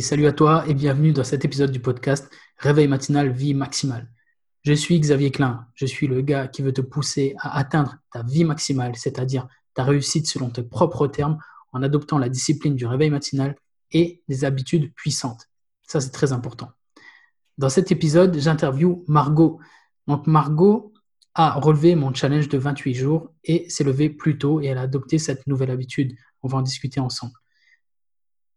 [0.00, 2.28] Salut à toi et bienvenue dans cet épisode du podcast
[2.58, 4.10] Réveil matinal, vie maximale.
[4.64, 8.24] Je suis Xavier Klein, je suis le gars qui veut te pousser à atteindre ta
[8.24, 11.38] vie maximale, c'est-à-dire ta réussite selon tes propres termes
[11.72, 13.54] en adoptant la discipline du réveil matinal
[13.92, 15.46] et des habitudes puissantes.
[15.86, 16.72] Ça, c'est très important.
[17.56, 19.60] Dans cet épisode, j'interviewe Margot.
[20.08, 20.92] Donc, Margot
[21.34, 24.82] a relevé mon challenge de 28 jours et s'est levée plus tôt et elle a
[24.82, 26.16] adopté cette nouvelle habitude.
[26.42, 27.34] On va en discuter ensemble.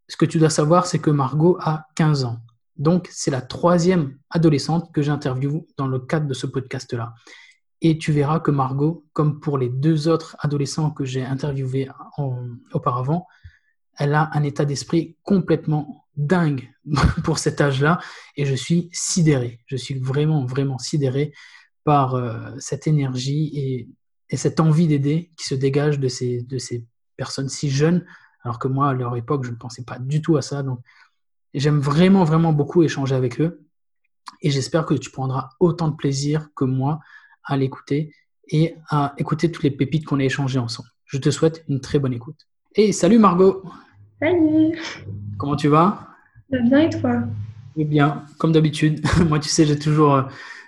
[0.10, 2.40] Ce que tu dois savoir, c'est que Margot a 15 ans.
[2.76, 7.14] Donc, c'est la troisième adolescente que j'interviewe dans le cadre de ce podcast-là.
[7.82, 11.90] Et tu verras que Margot, comme pour les deux autres adolescents que j'ai interviewés
[12.74, 13.28] auparavant,
[13.98, 16.74] elle a un état d'esprit complètement dingue
[17.24, 18.00] pour cet âge-là.
[18.36, 19.60] Et je suis sidéré.
[19.68, 21.34] Je suis vraiment, vraiment sidéré
[21.84, 23.90] par euh, cette énergie et,
[24.38, 26.86] cette envie d'aider qui se dégage de ces, de ces
[27.18, 28.06] personnes si jeunes,
[28.42, 30.64] alors que moi, à leur époque, je ne pensais pas du tout à ça.
[30.64, 30.80] Donc,
[31.54, 33.66] j'aime vraiment, vraiment beaucoup échanger avec eux.
[34.42, 37.00] Et j'espère que tu prendras autant de plaisir que moi
[37.44, 38.14] à l'écouter
[38.48, 40.90] et à écouter toutes les pépites qu'on a échangées ensemble.
[41.06, 42.48] Je te souhaite une très bonne écoute.
[42.76, 43.64] Et salut Margot
[44.22, 44.78] Salut
[45.38, 46.08] Comment tu vas?
[46.50, 47.24] Bien et toi?
[47.76, 49.06] Eh bien, comme d'habitude.
[49.28, 50.24] moi, tu sais, j'ai toujours, euh,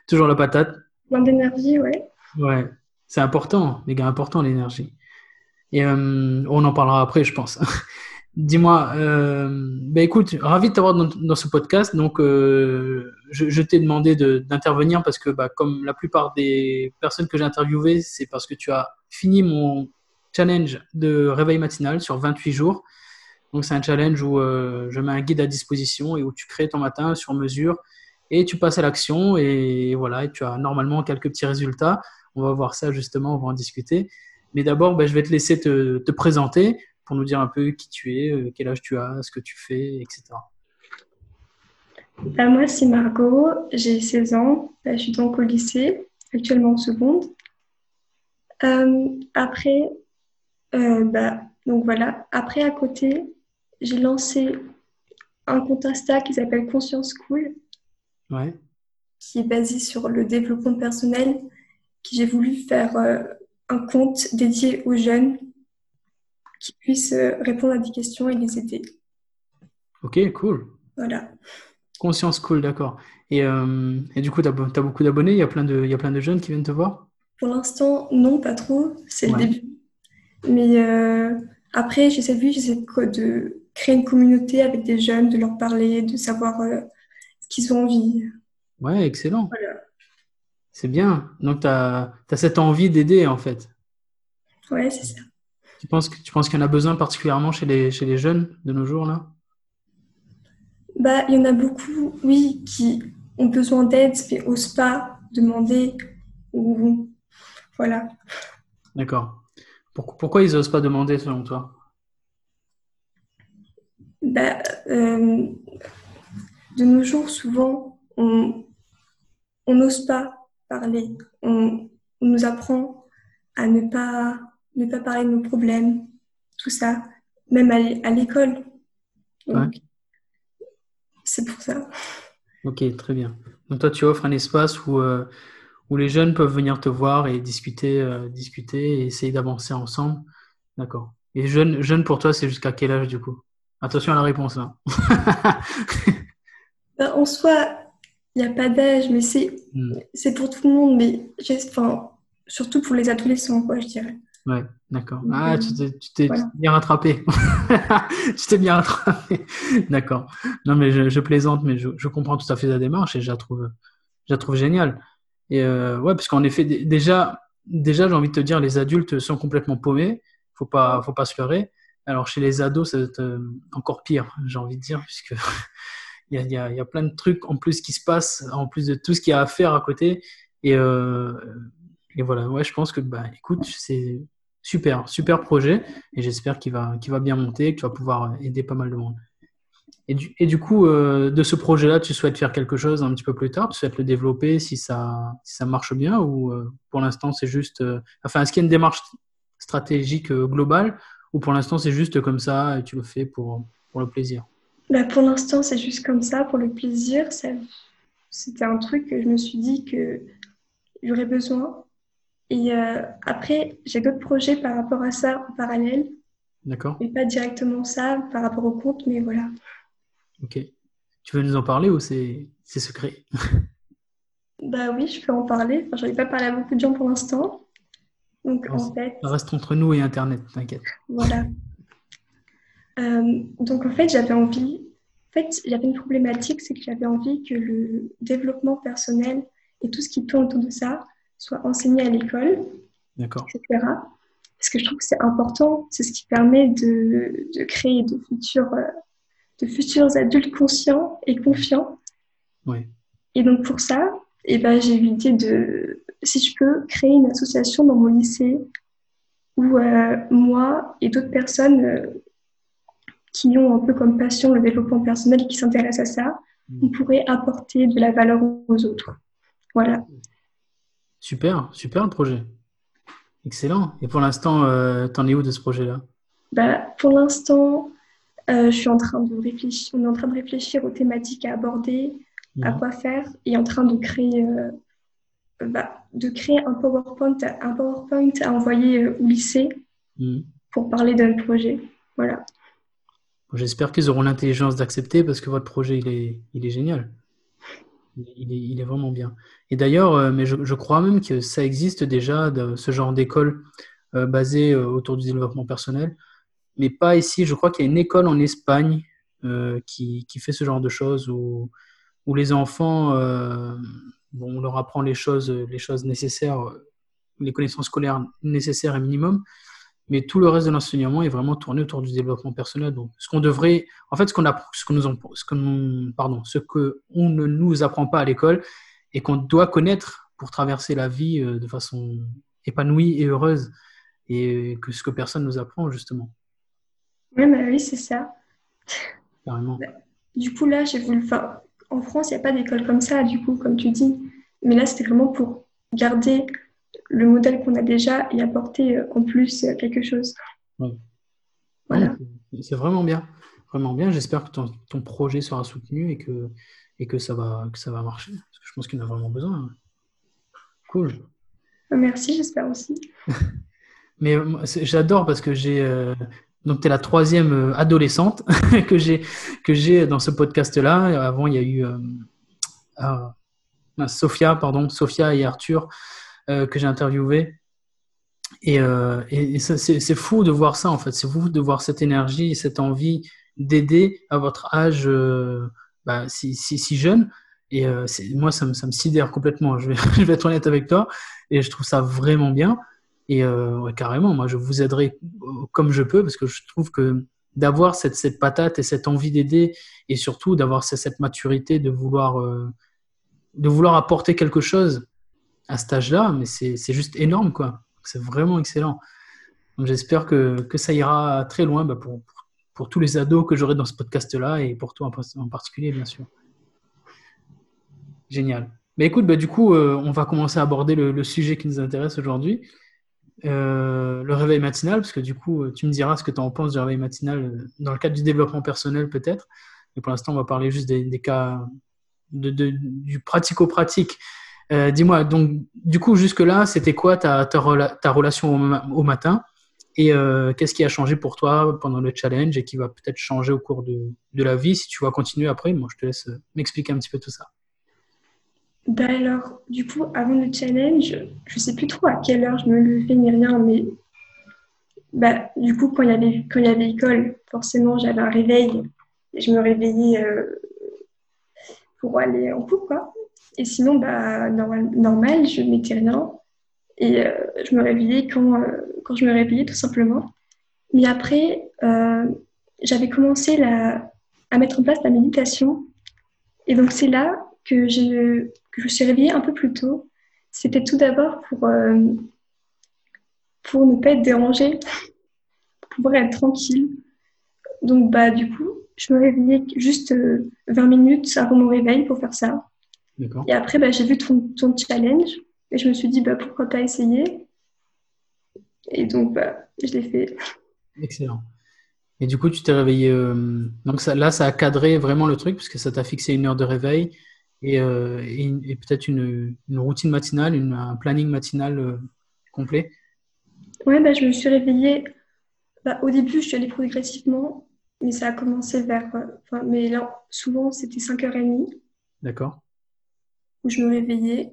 [0.08, 0.76] toujours la patate.
[1.10, 2.08] Plein d'énergie, ouais.
[2.38, 2.70] Ouais,
[3.08, 4.94] c'est important, les gars, important l'énergie.
[5.72, 7.60] Et euh, on en parlera après, je pense.
[8.36, 11.96] Dis-moi, euh, ben écoute, ravi de t'avoir dans, ce podcast.
[11.96, 17.38] Donc, euh, je, t'ai demandé d'intervenir parce que, bah, comme la plupart des personnes que
[17.38, 19.90] j'ai interviewées, c'est parce que tu as fini mon
[20.36, 22.84] challenge de réveil matinal sur 28 jours.
[23.54, 26.70] Donc, c'est un challenge où je mets un guide à disposition et où tu crées
[26.70, 27.78] ton matin sur mesure
[28.32, 32.02] et tu passes à l'action et voilà, et tu as normalement quelques petits résultats.
[32.34, 34.10] On va voir ça justement, on va en discuter.
[34.54, 37.72] Mais d'abord, ben, je vais te laisser te, te, présenter pour nous dire un peu
[37.72, 40.24] qui tu es, euh, quel âge tu as, ce que tu fais, etc.
[42.24, 46.78] Ben, moi, c'est Margot, j'ai 16 ans, ben, je suis donc au lycée, actuellement en
[46.78, 47.26] seconde.
[48.64, 49.90] Euh, après,
[50.76, 53.24] euh, bah, donc voilà, après à côté,
[53.80, 54.56] j'ai lancé
[55.48, 57.56] un compte Insta qui s'appelle Conscience School
[59.20, 61.42] qui est basé sur le développement personnel,
[62.04, 63.24] qui j'ai voulu faire euh,
[63.72, 65.38] un compte dédié aux jeunes
[66.60, 68.82] qui puissent euh, répondre à des questions et les aider.
[70.04, 70.68] Ok, cool.
[70.98, 71.32] Voilà.
[72.00, 72.98] Conscience cool, d'accord.
[73.30, 76.42] Et, euh, et, du coup, tu as, beaucoup d'abonnés il, y a plein de, jeunes
[76.42, 77.08] qui viennent te voir?
[77.40, 78.96] Pour l'instant, non, pas trop.
[79.08, 79.64] C'est le début.
[80.48, 80.84] Mais
[81.74, 86.60] après, j'essaie de, créer une communauté avec des jeunes, de leur parler, de savoir
[87.50, 88.26] qu'ils ont envie.
[88.80, 89.50] Ouais, excellent.
[90.72, 91.32] C'est bien.
[91.40, 93.70] Donc, tu as, cette envie d'aider, en fait.
[94.70, 95.22] Ouais, c'est ça.
[95.80, 98.86] Tu penses, qu'il y en a besoin particulièrement chez les, chez les jeunes de nos
[98.86, 99.28] jours, là?
[101.00, 103.04] Bah, Il y en a beaucoup, oui, qui
[103.38, 105.96] ont besoin d'aide, mais n'osent pas demander.
[106.54, 107.10] Ou...
[107.78, 108.08] Voilà.
[108.96, 109.44] D'accord.
[109.94, 111.74] Pourquoi ils n'osent pas demander, selon toi?
[114.22, 115.48] Bah, euh,
[116.78, 118.64] de nos jours, souvent, on
[119.68, 120.41] n'ose pas
[120.72, 121.18] parler.
[121.42, 121.90] On,
[122.24, 123.08] nous apprend
[123.56, 124.40] à ne pas,
[124.76, 126.08] ne pas parler de nos problèmes,
[126.60, 127.02] tout ça,
[127.50, 128.64] même à l'école.
[131.24, 131.90] C'est pour ça.
[132.64, 133.36] Ok, très bien.
[133.70, 135.26] Donc toi, tu offres un espace où, euh,
[135.90, 140.22] où les jeunes peuvent venir te voir et discuter, euh, discuter et essayer d'avancer ensemble.
[140.78, 141.12] D'accord.
[141.34, 143.42] Et jeune, jeune pour toi, c'est jusqu'à quel âge du coup?
[143.82, 144.76] Attention à la réponse là.
[147.00, 147.81] Bah, en soi,
[148.36, 152.10] il n'y a pas d'âge, mais c'est pour tout le monde, mais enfin,
[152.48, 154.18] surtout pour les adolescents, quoi, je dirais.
[154.46, 155.22] Ouais, d'accord.
[155.32, 157.24] Ah, tu t'es bien rattrapé.
[158.38, 159.46] tu t'es bien rattrapé.
[159.90, 160.32] d'accord.
[160.66, 163.38] Non, mais je, plaisante, mais je, comprends tout à fait la démarche et je la
[163.38, 163.70] trouve,
[164.30, 165.00] je trouve géniale.
[165.50, 169.20] Et euh, ouais, parce qu'en effet, déjà, déjà j'ai envie de te dire, les adultes
[169.20, 170.22] sont complètement paumés.
[170.56, 171.72] Faut pas, faut pas se leurrer.
[172.06, 173.40] Alors chez les ados, c'est euh,
[173.74, 175.36] encore pire, j'ai envie de dire, puisque
[176.32, 179.14] il y, a, plein de trucs en plus qui se passent, en plus de tout
[179.14, 180.24] ce qu'il y a à faire à côté.
[180.64, 181.34] Et, euh,
[182.16, 184.22] et voilà, ouais, je pense que, bah, écoute, c'est
[184.62, 185.84] super, super projet.
[186.14, 188.90] Et j'espère qu'il va, qu'il va bien monter, que tu vas pouvoir aider pas mal
[188.90, 189.16] de monde.
[190.08, 193.14] Et du, et du coup, euh, de ce projet-là, tu souhaites faire quelque chose un
[193.14, 193.70] petit peu plus tard?
[193.70, 197.48] Tu souhaites le développer si ça, si ça marche bien Ou euh, pour l'instant, c'est
[197.48, 197.84] juste.
[198.24, 199.02] enfin, est-ce qu'il y a une démarche
[199.60, 200.98] stratégique globale
[201.34, 204.46] Ou pour l'instant, c'est juste comme ça et tu le fais pour, pour le plaisir?
[204.92, 207.30] Bah, pour l'instant, c'est juste comme ça, pour le plaisir.
[208.30, 210.22] C'était un truc que je me suis dit que
[211.02, 211.86] j'aurais besoin.
[212.50, 216.10] Et euh, après, j'ai d'autres projets par rapport à ça en parallèle.
[216.66, 216.98] D'accord.
[217.00, 219.50] Et pas directement ça par rapport au compte, mais voilà.
[220.44, 220.60] Ok.
[221.24, 223.24] Tu veux nous en parler ou c'est secret?
[224.64, 225.88] Bah oui, je peux en parler.
[225.88, 227.66] Enfin, j'en ai pas parlé à beaucoup de gens pour l'instant.
[228.46, 229.18] Donc en fait.
[229.24, 230.84] Ça reste entre nous et Internet, t'inquiète.
[231.10, 231.46] Voilà.
[233.00, 234.82] Euh, donc en fait, j'avais envie.
[235.30, 239.46] En fait, il y avait une problématique, c'est que j'avais envie que le développement personnel
[239.82, 241.06] et tout ce qui tourne autour de ça
[241.38, 242.60] soit enseigné à l'école,
[243.18, 243.62] etc.
[243.70, 245.88] Parce que je trouve que c'est important.
[245.90, 248.84] C'est ce qui permet de, de créer de futurs, euh,
[249.60, 251.98] de futurs adultes conscients et confiants.
[252.68, 252.86] Oui.
[253.34, 254.14] Et donc pour ça,
[254.46, 258.60] eh ben, j'ai eu l'idée de, si je peux, créer une association dans mon lycée
[259.58, 262.08] où euh, moi et d'autres personnes euh,
[263.34, 266.40] qui ont un peu comme passion le développement personnel et qui s'intéressent à ça,
[266.82, 266.92] on mm.
[266.92, 269.16] pourrait apporter de la valeur aux autres.
[269.74, 270.06] Voilà.
[271.20, 272.44] Super, super le projet.
[273.46, 273.94] Excellent.
[274.02, 276.02] Et pour l'instant, euh, t'en es où de ce projet-là?
[276.52, 277.90] Bah, Pour l'instant,
[278.48, 281.54] je suis en train de réfléchir, on est en train de réfléchir aux thématiques à
[281.54, 282.14] aborder,
[282.62, 284.72] à quoi faire et en train de créer, euh,
[285.66, 289.70] bah, de créer un PowerPoint, un PowerPoint à envoyer euh, au lycée
[290.18, 290.44] mhm.
[290.72, 291.80] pour parler d'un projet.
[292.18, 292.46] Voilà.
[293.54, 297.12] J'espère qu'ils auront l'intelligence d'accepter parce que votre projet, il est, il est génial.
[298.18, 299.36] Il est, il est, vraiment bien.
[299.70, 303.64] Et d'ailleurs, euh, mais je, je, crois même que ça existe déjà, ce genre d'école
[304.14, 306.18] basée autour du développement personnel.
[306.76, 307.46] Mais pas ici.
[307.46, 309.04] Je crois qu'il y a une école en Espagne
[309.86, 311.72] qui, qui, fait ce genre de choses où
[312.26, 313.76] où les enfants, euh,
[314.34, 316.64] bon, on leur apprend les choses, les choses nécessaires,
[317.40, 319.44] les connaissances scolaires nécessaires et minimum,
[320.12, 322.94] mais tout le reste de l'enseignement est vraiment tourné autour du développement personnel.
[322.94, 324.44] Donc, ce qu'on devrait, en fait, ce qu'on
[324.74, 328.26] ce que nous, ce que nous, pardon, ce que on ne nous apprend pas à
[328.26, 328.62] l'école
[329.14, 332.20] et qu'on doit connaître pour traverser la vie euh, de façon
[332.66, 333.72] épanouie et heureuse,
[334.28, 336.30] et que ce que personne nous apprend justement.
[337.38, 338.34] Oui, bah oui, c'est ça.
[339.46, 339.80] Carrément.
[340.36, 343.24] Du coup, là, j'ai voulu, enfin, en France, il n'y a pas d'école comme ça,
[343.24, 344.20] du coup, comme tu dis.
[344.62, 346.46] Mais là, c'était vraiment pour garder
[347.10, 350.34] le modèle qu'on a déjà et apporter euh, en plus euh, quelque chose.
[351.90, 352.16] Voilà.
[352.62, 353.28] C'est vraiment bien.
[353.72, 354.12] Vraiment bien.
[354.12, 356.50] J'espère que ton, projet sera soutenu et que,
[357.00, 358.32] et que, ça, va, que ça va marcher.
[358.32, 359.70] Parce que je pense qu'il en a vraiment besoin.
[360.90, 361.14] Cool.
[361.90, 363.00] Merci, j'espère aussi.
[364.20, 365.82] Mais j'adore parce que j'ai.
[365.82, 366.16] Euh,
[366.66, 368.44] donc, tu es la troisième euh, adolescente
[368.88, 369.22] que j'ai
[369.64, 371.28] que j'ai dans ce podcast-là.
[371.28, 371.98] Avant, il y a eu euh,
[373.00, 375.90] euh, Sophia, pardon, Sophia et Arthur
[376.48, 377.56] que j'ai interviewé.
[378.62, 378.76] Et,
[379.30, 381.12] et, c'est fou de voir ça, en fait.
[381.12, 383.22] C'est fou de voir cette énergie, cette envie
[383.58, 385.10] d'aider à votre âge
[386.06, 387.30] bah, si, si, si, jeune.
[387.70, 387.86] Et
[388.36, 389.78] moi, ça me, ça me sidère complètement.
[389.78, 391.08] Je vais, je vais être honnête avec toi.
[391.50, 392.78] Et je trouve ça vraiment bien.
[393.32, 396.92] Et euh, carrément, moi, je vous aiderai euh, comme je peux parce que je trouve
[396.92, 399.74] que d'avoir cette, cette, patate et cette envie d'aider
[400.10, 402.70] et surtout d'avoir cette maturité de vouloir, euh,
[403.54, 405.08] de vouloir apporter quelque chose
[405.72, 407.82] à cet âge-là, mais c'est juste énorme, quoi.
[408.04, 409.00] C'est vraiment excellent.
[409.80, 412.22] J'espère que, que, ça ira très loin bah, pour,
[412.74, 416.06] pour, tous les ados que j'aurai dans ce podcast-là et pour toi en, particulier, bien
[416.06, 416.26] sûr.
[418.30, 418.70] Génial.
[418.98, 422.20] Mais écoute, bah, du coup, on va commencer à aborder le, sujet qui nous intéresse
[422.20, 422.62] aujourd'hui.
[423.46, 426.52] Euh, le réveil matinal, parce que du coup, tu me diras ce que tu en
[426.52, 429.48] penses du réveil matinal euh, dans le cadre du développement personnel peut-être.
[429.96, 431.66] Mais pour l'instant, on va parler juste des, cas
[432.32, 434.20] de, du pratico-pratique.
[434.72, 438.56] Euh, dis-moi, donc du coup, jusque-là, c'était quoi ta, ta, relation
[438.94, 439.44] au, matin?
[439.98, 440.12] Et
[440.58, 443.60] qu'est-ce qui a changé pour toi pendant le challenge et qui va peut-être changer au
[443.60, 444.76] cours de, de, la vie?
[444.76, 447.48] Si tu vas continuer après Moi, je te laisse m'expliquer un petit peu tout ça.
[448.88, 452.68] Bah alors, du coup, avant le challenge, je sais plus trop à quelle heure je
[452.68, 453.86] me levais ni rien, mais
[455.14, 458.30] bah, du coup, quand il y avait, quand il y avait école, forcément, j'avais un
[458.30, 458.84] réveil.
[459.34, 460.62] Et je me réveillais euh,
[462.00, 463.14] pour aller en cours, quoi.
[463.58, 466.32] Et sinon, bah, normal, je mettais rien.
[466.98, 467.32] Et euh,
[467.70, 470.34] je me réveillais quand, euh, quand je me réveillais, tout simplement.
[470.94, 471.70] Mais après,
[472.82, 474.12] j'avais commencé la,
[474.52, 475.86] à mettre en place la méditation.
[476.68, 480.10] Et donc, c'est là que, que je me suis réveillée un peu plus tôt,
[480.52, 482.14] c'était tout d'abord pour, euh,
[483.64, 484.80] pour ne pas être dérangée,
[485.82, 486.90] pour pouvoir être tranquille.
[487.82, 492.20] Donc, bah, du coup, je me réveillais juste 20 euh, minutes avant mon réveil pour
[492.20, 492.68] faire ça.
[493.48, 495.30] Et après, bah, j'ai vu ton, ton, challenge
[495.72, 497.48] et je me suis dit, bah, pourquoi pas essayer?
[498.90, 500.38] Et donc, bah, je l'ai fait.
[501.02, 501.42] Excellent.
[502.20, 503.10] Et du coup, tu t'es réveillé.
[503.10, 506.46] Euh, donc ça, là, ça a cadré vraiment le truc, puisque ça t'a fixé une
[506.46, 507.12] heure de réveil
[507.62, 511.98] et, euh, et, peut-être une, une, routine matinale, une, un planning matinal euh,
[512.52, 512.92] complet
[513.86, 515.04] Ouais, bah, je me suis réveillée.
[515.84, 517.68] Bah, au début, je suis allée progressivement.
[518.02, 519.12] mais ça a commencé vers.
[519.66, 521.74] Mais là, souvent, c'était 5h30
[522.22, 522.61] D'accord.
[523.64, 524.52] Où je me réveillais.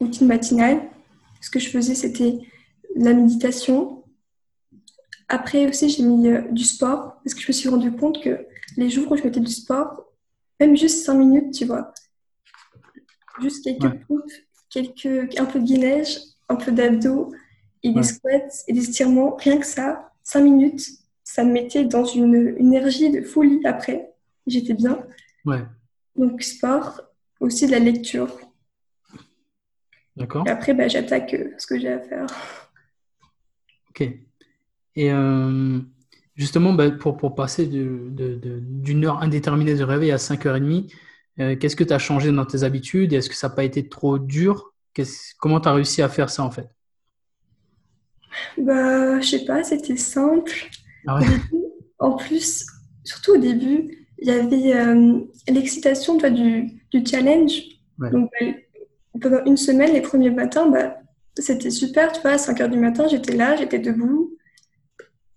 [0.00, 0.82] Routine matinale.
[1.40, 2.38] Ce que je faisais, c'était
[2.96, 4.04] la méditation.
[5.28, 8.46] Après aussi, j'ai mis euh, du sport parce que je me suis rendu compte que
[8.76, 10.04] les jours où je mettais du sport,
[10.60, 11.92] même juste 5 minutes, tu vois,
[13.40, 14.00] juste quelques Ouais.
[14.08, 14.30] pompes,
[14.70, 17.32] quelques, un peu de gainage, un peu d'abdos
[17.82, 18.02] et des Ouais.
[18.02, 20.80] squats et des étirements, rien que ça, 5 minutes,
[21.24, 24.14] ça me mettait dans une, une énergie de folie après.
[24.46, 25.04] J'étais bien.
[25.44, 25.62] Ouais.
[26.18, 27.00] Donc, sport,
[27.40, 28.36] aussi de la lecture.
[30.16, 30.44] D'accord.
[30.48, 32.26] Après, bah, j'attaque euh, ce que j'ai à faire.
[33.90, 34.02] Ok.
[34.96, 35.80] Et euh,
[36.34, 40.92] justement, bah, pour, pour passer de- de- de- d'une heure indéterminée de réveil à 5h30,
[41.40, 43.12] euh, qu'est-ce que tu as changé dans tes habitudes?
[43.12, 44.74] Est-ce que ça n'a pas été trop dur?
[45.38, 46.68] Comment tu as réussi à faire ça en fait?
[48.56, 50.52] Bah, je sais pas, c'était simple.
[51.06, 51.26] Ah ouais?
[52.00, 52.66] En plus,
[53.04, 57.62] surtout au début, il y avait euh, l'excitation tu vois, du, du challenge.
[57.98, 58.10] Ouais.
[58.10, 58.46] Donc, bah,
[59.20, 60.98] pendant une semaine, les premiers matins, bah,
[61.36, 62.12] c'était super.
[62.12, 64.36] Tu vois, à 5 heures du matin, j'étais là, j'étais debout,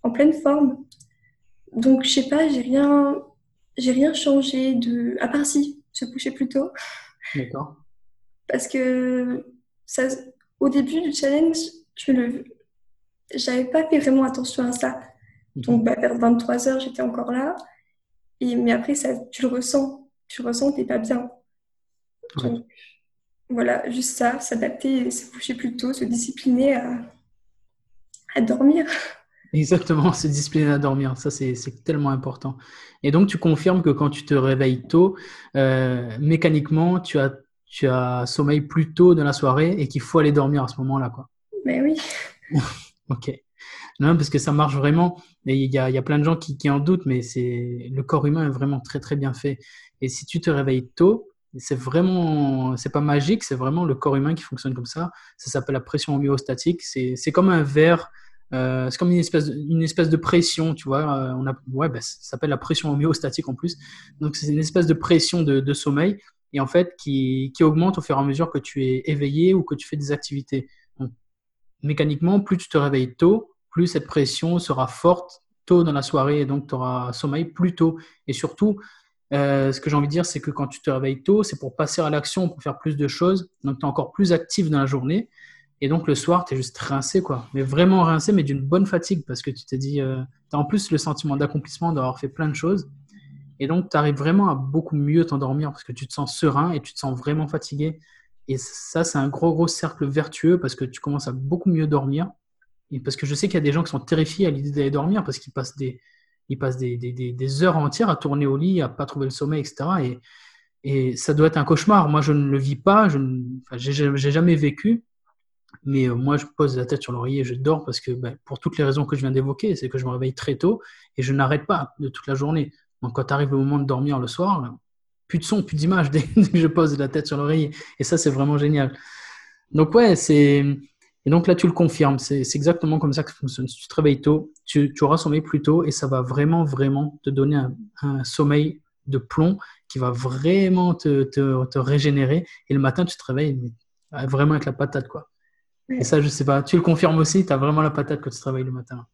[0.03, 0.83] en pleine forme.
[1.71, 3.21] Donc, je sais pas, j'ai rien,
[3.77, 5.15] j'ai rien changé de.
[5.19, 6.71] À part si, se coucher plus tôt.
[7.35, 7.77] D'accord.
[8.47, 9.45] Parce que
[9.85, 10.03] ça,
[10.59, 11.57] au début du challenge,
[11.95, 12.43] je le,
[13.33, 15.00] j'avais pas fait vraiment attention à ça.
[15.55, 17.55] Donc, bah, vers 23 heures, j'étais encore là.
[18.41, 20.10] Et, mais après, ça, tu le ressens.
[20.27, 21.29] Tu ressens que t'es pas bien.
[22.38, 22.50] Ouais.
[22.50, 22.65] Donc,
[23.50, 27.00] voilà, juste ça, s'adapter, se coucher plus tôt, se discipliner à,
[28.36, 28.86] à dormir.
[29.53, 32.57] Exactement, se discipliner à dormir, ça c'est tellement important.
[33.03, 35.17] Et donc tu confirmes que quand tu te réveilles tôt,
[35.57, 37.33] euh, mécaniquement tu as,
[37.65, 40.77] tu as sommeil plus tôt dans la soirée et qu'il faut aller dormir à ce
[40.77, 41.27] moment-là, quoi.
[41.65, 42.00] Mais oui,
[43.10, 43.29] Ok.
[44.00, 45.21] Non, parce que ça marche vraiment.
[45.45, 48.51] Il y a, plein de gens qui, en doutent, mais c'est le corps humain est
[48.51, 49.57] vraiment très très bien fait.
[50.01, 54.15] Et si tu te réveilles tôt, c'est vraiment, c'est pas magique, c'est vraiment le corps
[54.15, 55.12] humain qui fonctionne comme ça.
[55.38, 56.81] Ça s'appelle la pression homéostatique.
[56.83, 58.12] C'est comme un verre,
[58.53, 61.01] euh, c'est comme une espèce, de, une espèce de pression, tu vois.
[61.01, 63.77] Euh, on a, ouais, bah, ça s'appelle la pression homéostatique en plus.
[64.19, 66.17] Donc c'est une espèce de pression de, sommeil
[66.53, 69.53] et en fait qui, qui augmente au fur et à mesure que tu es éveillé
[69.53, 70.67] ou que tu fais des activités.
[71.83, 76.42] Mécaniquement, plus tu te réveilles tôt, plus cette pression sera forte tôt dans la soirée
[76.42, 77.98] et donc tu auras sommeil plus tôt.
[78.28, 78.78] Et surtout,
[79.34, 81.60] euh, ce que j'ai envie de dire, c'est que quand tu te réveilles tôt, c'est
[81.60, 83.50] pour passer à l'action, pour faire plus de choses.
[83.63, 85.30] Donc tu es encore plus actif dans la journée.
[85.80, 87.48] Et donc le soir, tu es juste rincé, quoi.
[87.54, 90.60] Mais vraiment rincé, mais d'une bonne fatigue parce que tu t'es dit, euh, tu as
[90.60, 92.90] en plus le sentiment d'accomplissement d'avoir fait plein de choses.
[93.60, 96.72] Et donc tu arrives vraiment à beaucoup mieux t'endormir parce que tu te sens serein
[96.72, 98.00] et tu te sens vraiment fatigué.
[98.48, 101.88] Et ça, c'est un gros, gros cercle vertueux parce que tu commences à beaucoup mieux
[101.88, 102.30] dormir.
[103.00, 104.91] Parce que je sais qu'il y a des gens qui sont terrifiés à l'idée d'aller
[104.91, 106.01] dormir parce qu'ils passent des,
[106.50, 110.19] ils passent des, heures entières à tourner au lit, à pas trouver le sommeil, etc.
[110.83, 112.10] Et, ça doit être un cauchemar.
[112.10, 115.03] Moi, je ne le vis pas, je n'ai jamais vécu.
[115.83, 118.38] Mais euh, moi, je pose la tête sur l'oreiller et je dors parce que, ben,
[118.45, 120.81] pour toutes les raisons que je viens d'évoquer, c'est que je me réveille très tôt
[121.17, 122.71] et je n'arrête pas de toute la journée.
[123.13, 124.75] Quand arrive le moment de dormir le soir,
[125.27, 126.12] plus de son, plus d'image
[126.53, 127.71] je pose la tête sur l'oreiller.
[128.00, 128.93] Et ça, c'est vraiment génial.
[129.71, 130.65] Donc, ouais, c'est.
[131.25, 132.18] Et donc là, tu le confirmes.
[132.18, 133.68] C'est exactement comme ça que ça fonctionne.
[133.68, 136.63] Si tu te réveilles tôt, tu, tu, auras sommeil plus tôt et ça va vraiment,
[136.63, 142.48] vraiment te donner un, un sommeil de plomb qui va vraiment te, te, te, régénérer.
[142.70, 143.72] Et le matin, tu te réveilles
[144.12, 145.30] vraiment avec la patate, quoi.
[145.90, 146.63] Et ça, je sais pas.
[146.63, 149.06] Tu le confirmes aussi, tu as vraiment la patate quand tu te réveilles le matin.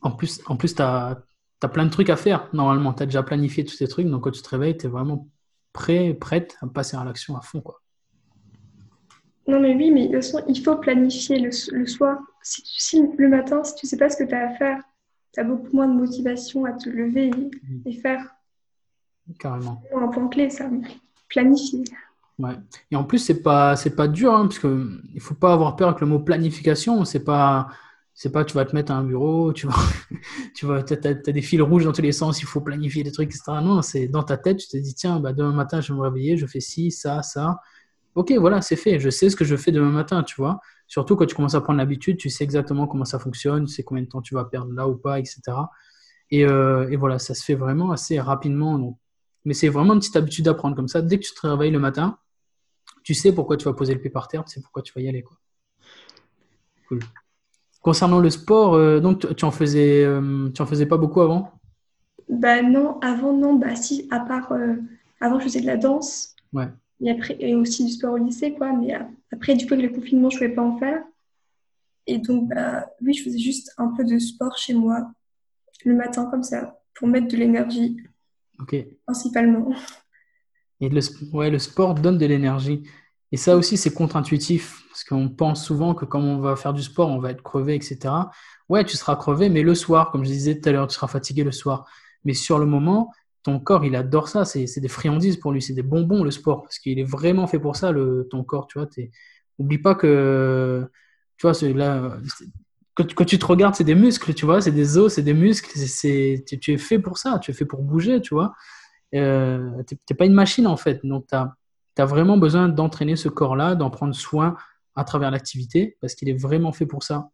[0.00, 1.22] En plus, en plus tu as,
[1.62, 2.48] as, plein de trucs à faire.
[2.52, 4.06] Normalement, tu as déjà planifié tous ces trucs.
[4.06, 5.28] Donc, quand tu te réveilles, tu es vraiment
[5.72, 7.80] prêt, prête à passer à l'action à fond, quoi.
[9.46, 12.18] Non, mais oui, mais de toute façon, il faut planifier le, le soir.
[12.42, 14.82] Si, tu, le matin, si tu sais pas ce que tu as à faire,
[15.32, 17.30] tu as beaucoup moins de motivation à te lever
[17.84, 18.34] et, et faire.
[19.38, 19.82] Carrément.
[19.88, 20.70] C'est un point clé, ça.
[21.28, 21.84] Planifier.
[22.38, 22.54] Ouais.
[22.90, 25.76] Et en plus, c'est pas, c'est pas dur, hein, parce que il faut pas avoir
[25.76, 27.04] peur avec le mot planification.
[27.04, 27.68] C'est pas,
[28.12, 29.74] c'est pas, tu vas te mettre à un bureau, tu vas,
[30.54, 33.12] tu vas, t'as, t'as des fils rouges dans tous les sens, il faut planifier des
[33.12, 33.60] trucs, etc.
[33.62, 36.02] Non, c'est dans ta tête, tu te dis, tiens, bah, demain matin, je vais me
[36.02, 37.60] réveiller, je fais ci, ça, ça.
[38.14, 39.00] Ok, voilà, c'est fait.
[39.00, 40.60] Je sais ce que je fais demain matin, tu vois.
[40.86, 43.82] Surtout quand tu commences à prendre l'habitude, tu sais exactement comment ça fonctionne, tu sais
[43.82, 45.40] combien de temps tu vas perdre là ou pas, etc.
[46.30, 48.78] Et, euh, et voilà, ça se fait vraiment assez rapidement.
[48.78, 48.98] Donc.
[49.44, 51.02] Mais c'est vraiment une petite habitude à prendre comme ça.
[51.02, 52.18] Dès que tu te réveilles le matin,
[53.02, 55.02] tu sais pourquoi tu vas poser le pied par terre, tu sais pourquoi tu vas
[55.02, 55.22] y aller.
[55.22, 55.36] Quoi.
[56.88, 57.00] Cool.
[57.82, 61.52] Concernant le sport, euh, donc tu en faisais, euh, tu en faisais pas beaucoup avant?
[62.28, 64.76] Bah non, avant non, bah si, à part euh,
[65.20, 66.34] avant je faisais de la danse.
[66.54, 66.68] Ouais.
[67.00, 68.94] Et après et aussi du sport au lycée quoi, mais
[69.32, 71.02] après du coup avec le confinement je pouvais pas en faire.
[72.06, 75.10] Et donc, bah, oui, je faisais juste un peu de sport chez moi,
[75.84, 77.96] le matin comme ça, pour mettre de l'énergie,
[78.60, 78.76] Ok.
[79.06, 79.72] principalement.
[80.80, 81.00] Et le,
[81.32, 82.82] ouais, le sport donne de l'énergie.
[83.32, 86.82] Et ça aussi, c'est contre-intuitif, parce qu'on pense souvent que quand on va faire du
[86.82, 88.14] sport, on va être crevé, etc.
[88.68, 91.08] Ouais, tu seras crevé, mais le soir, comme je disais tout à l'heure, tu seras
[91.08, 91.86] fatigué le soir.
[92.24, 93.10] Mais sur le moment,
[93.44, 94.44] ton corps, il adore ça.
[94.44, 97.60] C'est des friandises pour lui, c'est des bonbons, le sport, parce qu'il est vraiment fait
[97.60, 98.88] pour ça, le, ton corps, tu vois.
[99.58, 100.84] Oublie pas que,
[101.36, 102.18] tu vois, là,
[102.94, 105.70] quand, tu te regardes, c'est des muscles, tu vois, c'est des os, c'est des muscles,
[105.76, 108.54] c'est, tu, es fait pour ça, tu es fait pour bouger, tu vois.
[109.14, 111.04] Euh, tu n'es pas une machine, en fait.
[111.04, 114.56] Donc, tu as, vraiment besoin d'entraîner ce corps-là, d'en prendre soin
[114.96, 117.28] à travers l'activité, parce qu'il est vraiment fait pour ça.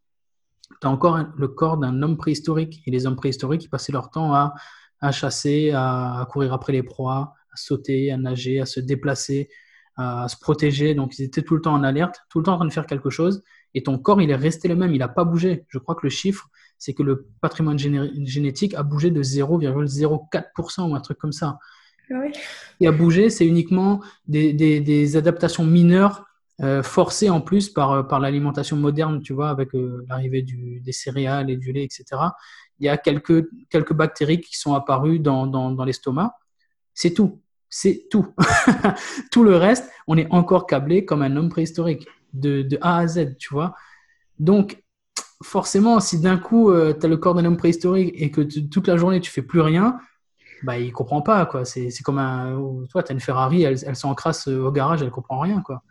[0.80, 2.82] Tu as encore le corps d'un homme préhistorique.
[2.86, 4.54] Et les hommes préhistoriques, ils passaient leur temps à,
[5.00, 9.48] à chasser, à, courir après les proies, à sauter, à nager, à se déplacer,
[9.96, 10.94] à se protéger.
[10.94, 12.86] Donc, ils étaient tout le temps en alerte, tout le temps en train de faire
[12.86, 13.42] quelque chose.
[13.74, 15.64] Et ton corps, il est resté le même, il n'a pas bougé.
[15.68, 20.94] Je crois que le chiffre, c'est que le patrimoine génétique a bougé de 0,04% ou
[20.94, 21.58] un truc comme ça.
[22.10, 22.32] Oui.
[22.80, 26.24] Et a bougé, c'est uniquement des, des, adaptations mineures
[26.60, 30.92] euh, forcées en plus par, euh, par l'alimentation moderne, tu vois, avec euh, l'arrivée des
[30.92, 32.04] céréales et du lait, etc.
[32.80, 36.34] Il y a quelques, quelques bactéries qui sont apparues dans, dans, l'estomac.
[36.94, 37.40] C'est tout.
[37.68, 38.34] C'est tout.
[39.30, 43.06] tout le reste, on est encore câblé comme un homme préhistorique de, de, A à
[43.06, 43.74] Z, tu vois.
[44.38, 44.82] Donc,
[45.42, 48.88] forcément, si d'un coup, euh, tu as le corps d'un homme préhistorique et que toute
[48.88, 49.98] la journée, tu fais plus rien,
[50.62, 51.64] bah, il comprend pas, quoi.
[51.64, 52.58] C'est comme un...
[52.90, 55.82] Toi, tu as une Ferrari, elle, elle s'encrasse au garage, elle comprend rien, quoi.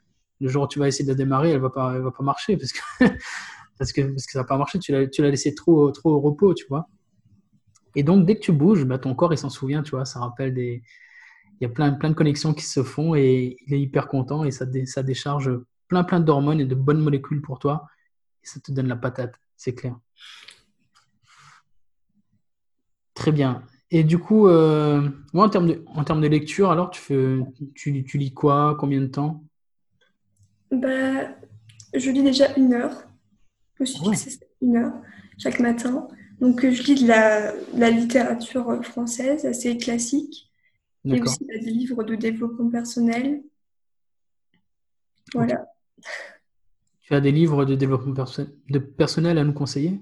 [0.41, 2.71] Le jour où tu vas essayer de la démarrer, elle va va pas marcher parce
[2.71, 3.05] que,
[3.79, 4.77] parce que, parce que ça va pas marcher.
[4.77, 6.87] Tu l'as laissé trop, trop au repos, tu vois.
[7.95, 10.05] Et donc, dès que tu bouges, bah, ton corps, il s'en souvient, tu vois.
[10.05, 10.83] Ça rappelle des...
[11.59, 14.45] Il y a plein, plein de connexions qui se font et il est hyper content
[14.45, 15.51] et ça, ça décharge
[15.89, 17.87] plein plein d'hormones et de bonnes molécules pour toi.
[18.43, 19.97] Et ça te donne la patate, c'est clair.
[23.13, 23.63] Très bien.
[23.91, 27.39] Et du coup, euh, moi, en termes, de, en termes de lecture, alors, tu, fais,
[27.75, 28.77] tu lis quoi?
[28.79, 29.43] Combien de temps?
[30.71, 31.35] Bah,
[31.93, 33.08] Je lis déjà une heure.
[33.79, 34.93] Je me suis fixé une heure
[35.37, 36.07] chaque matin.
[36.41, 40.49] Donc, je lis de la, la littérature française assez classique.
[41.05, 43.41] Et aussi des livres de développement personnel.
[45.33, 45.65] Voilà.
[47.01, 49.99] Tu as des livres de développement de personnel à nous conseiller?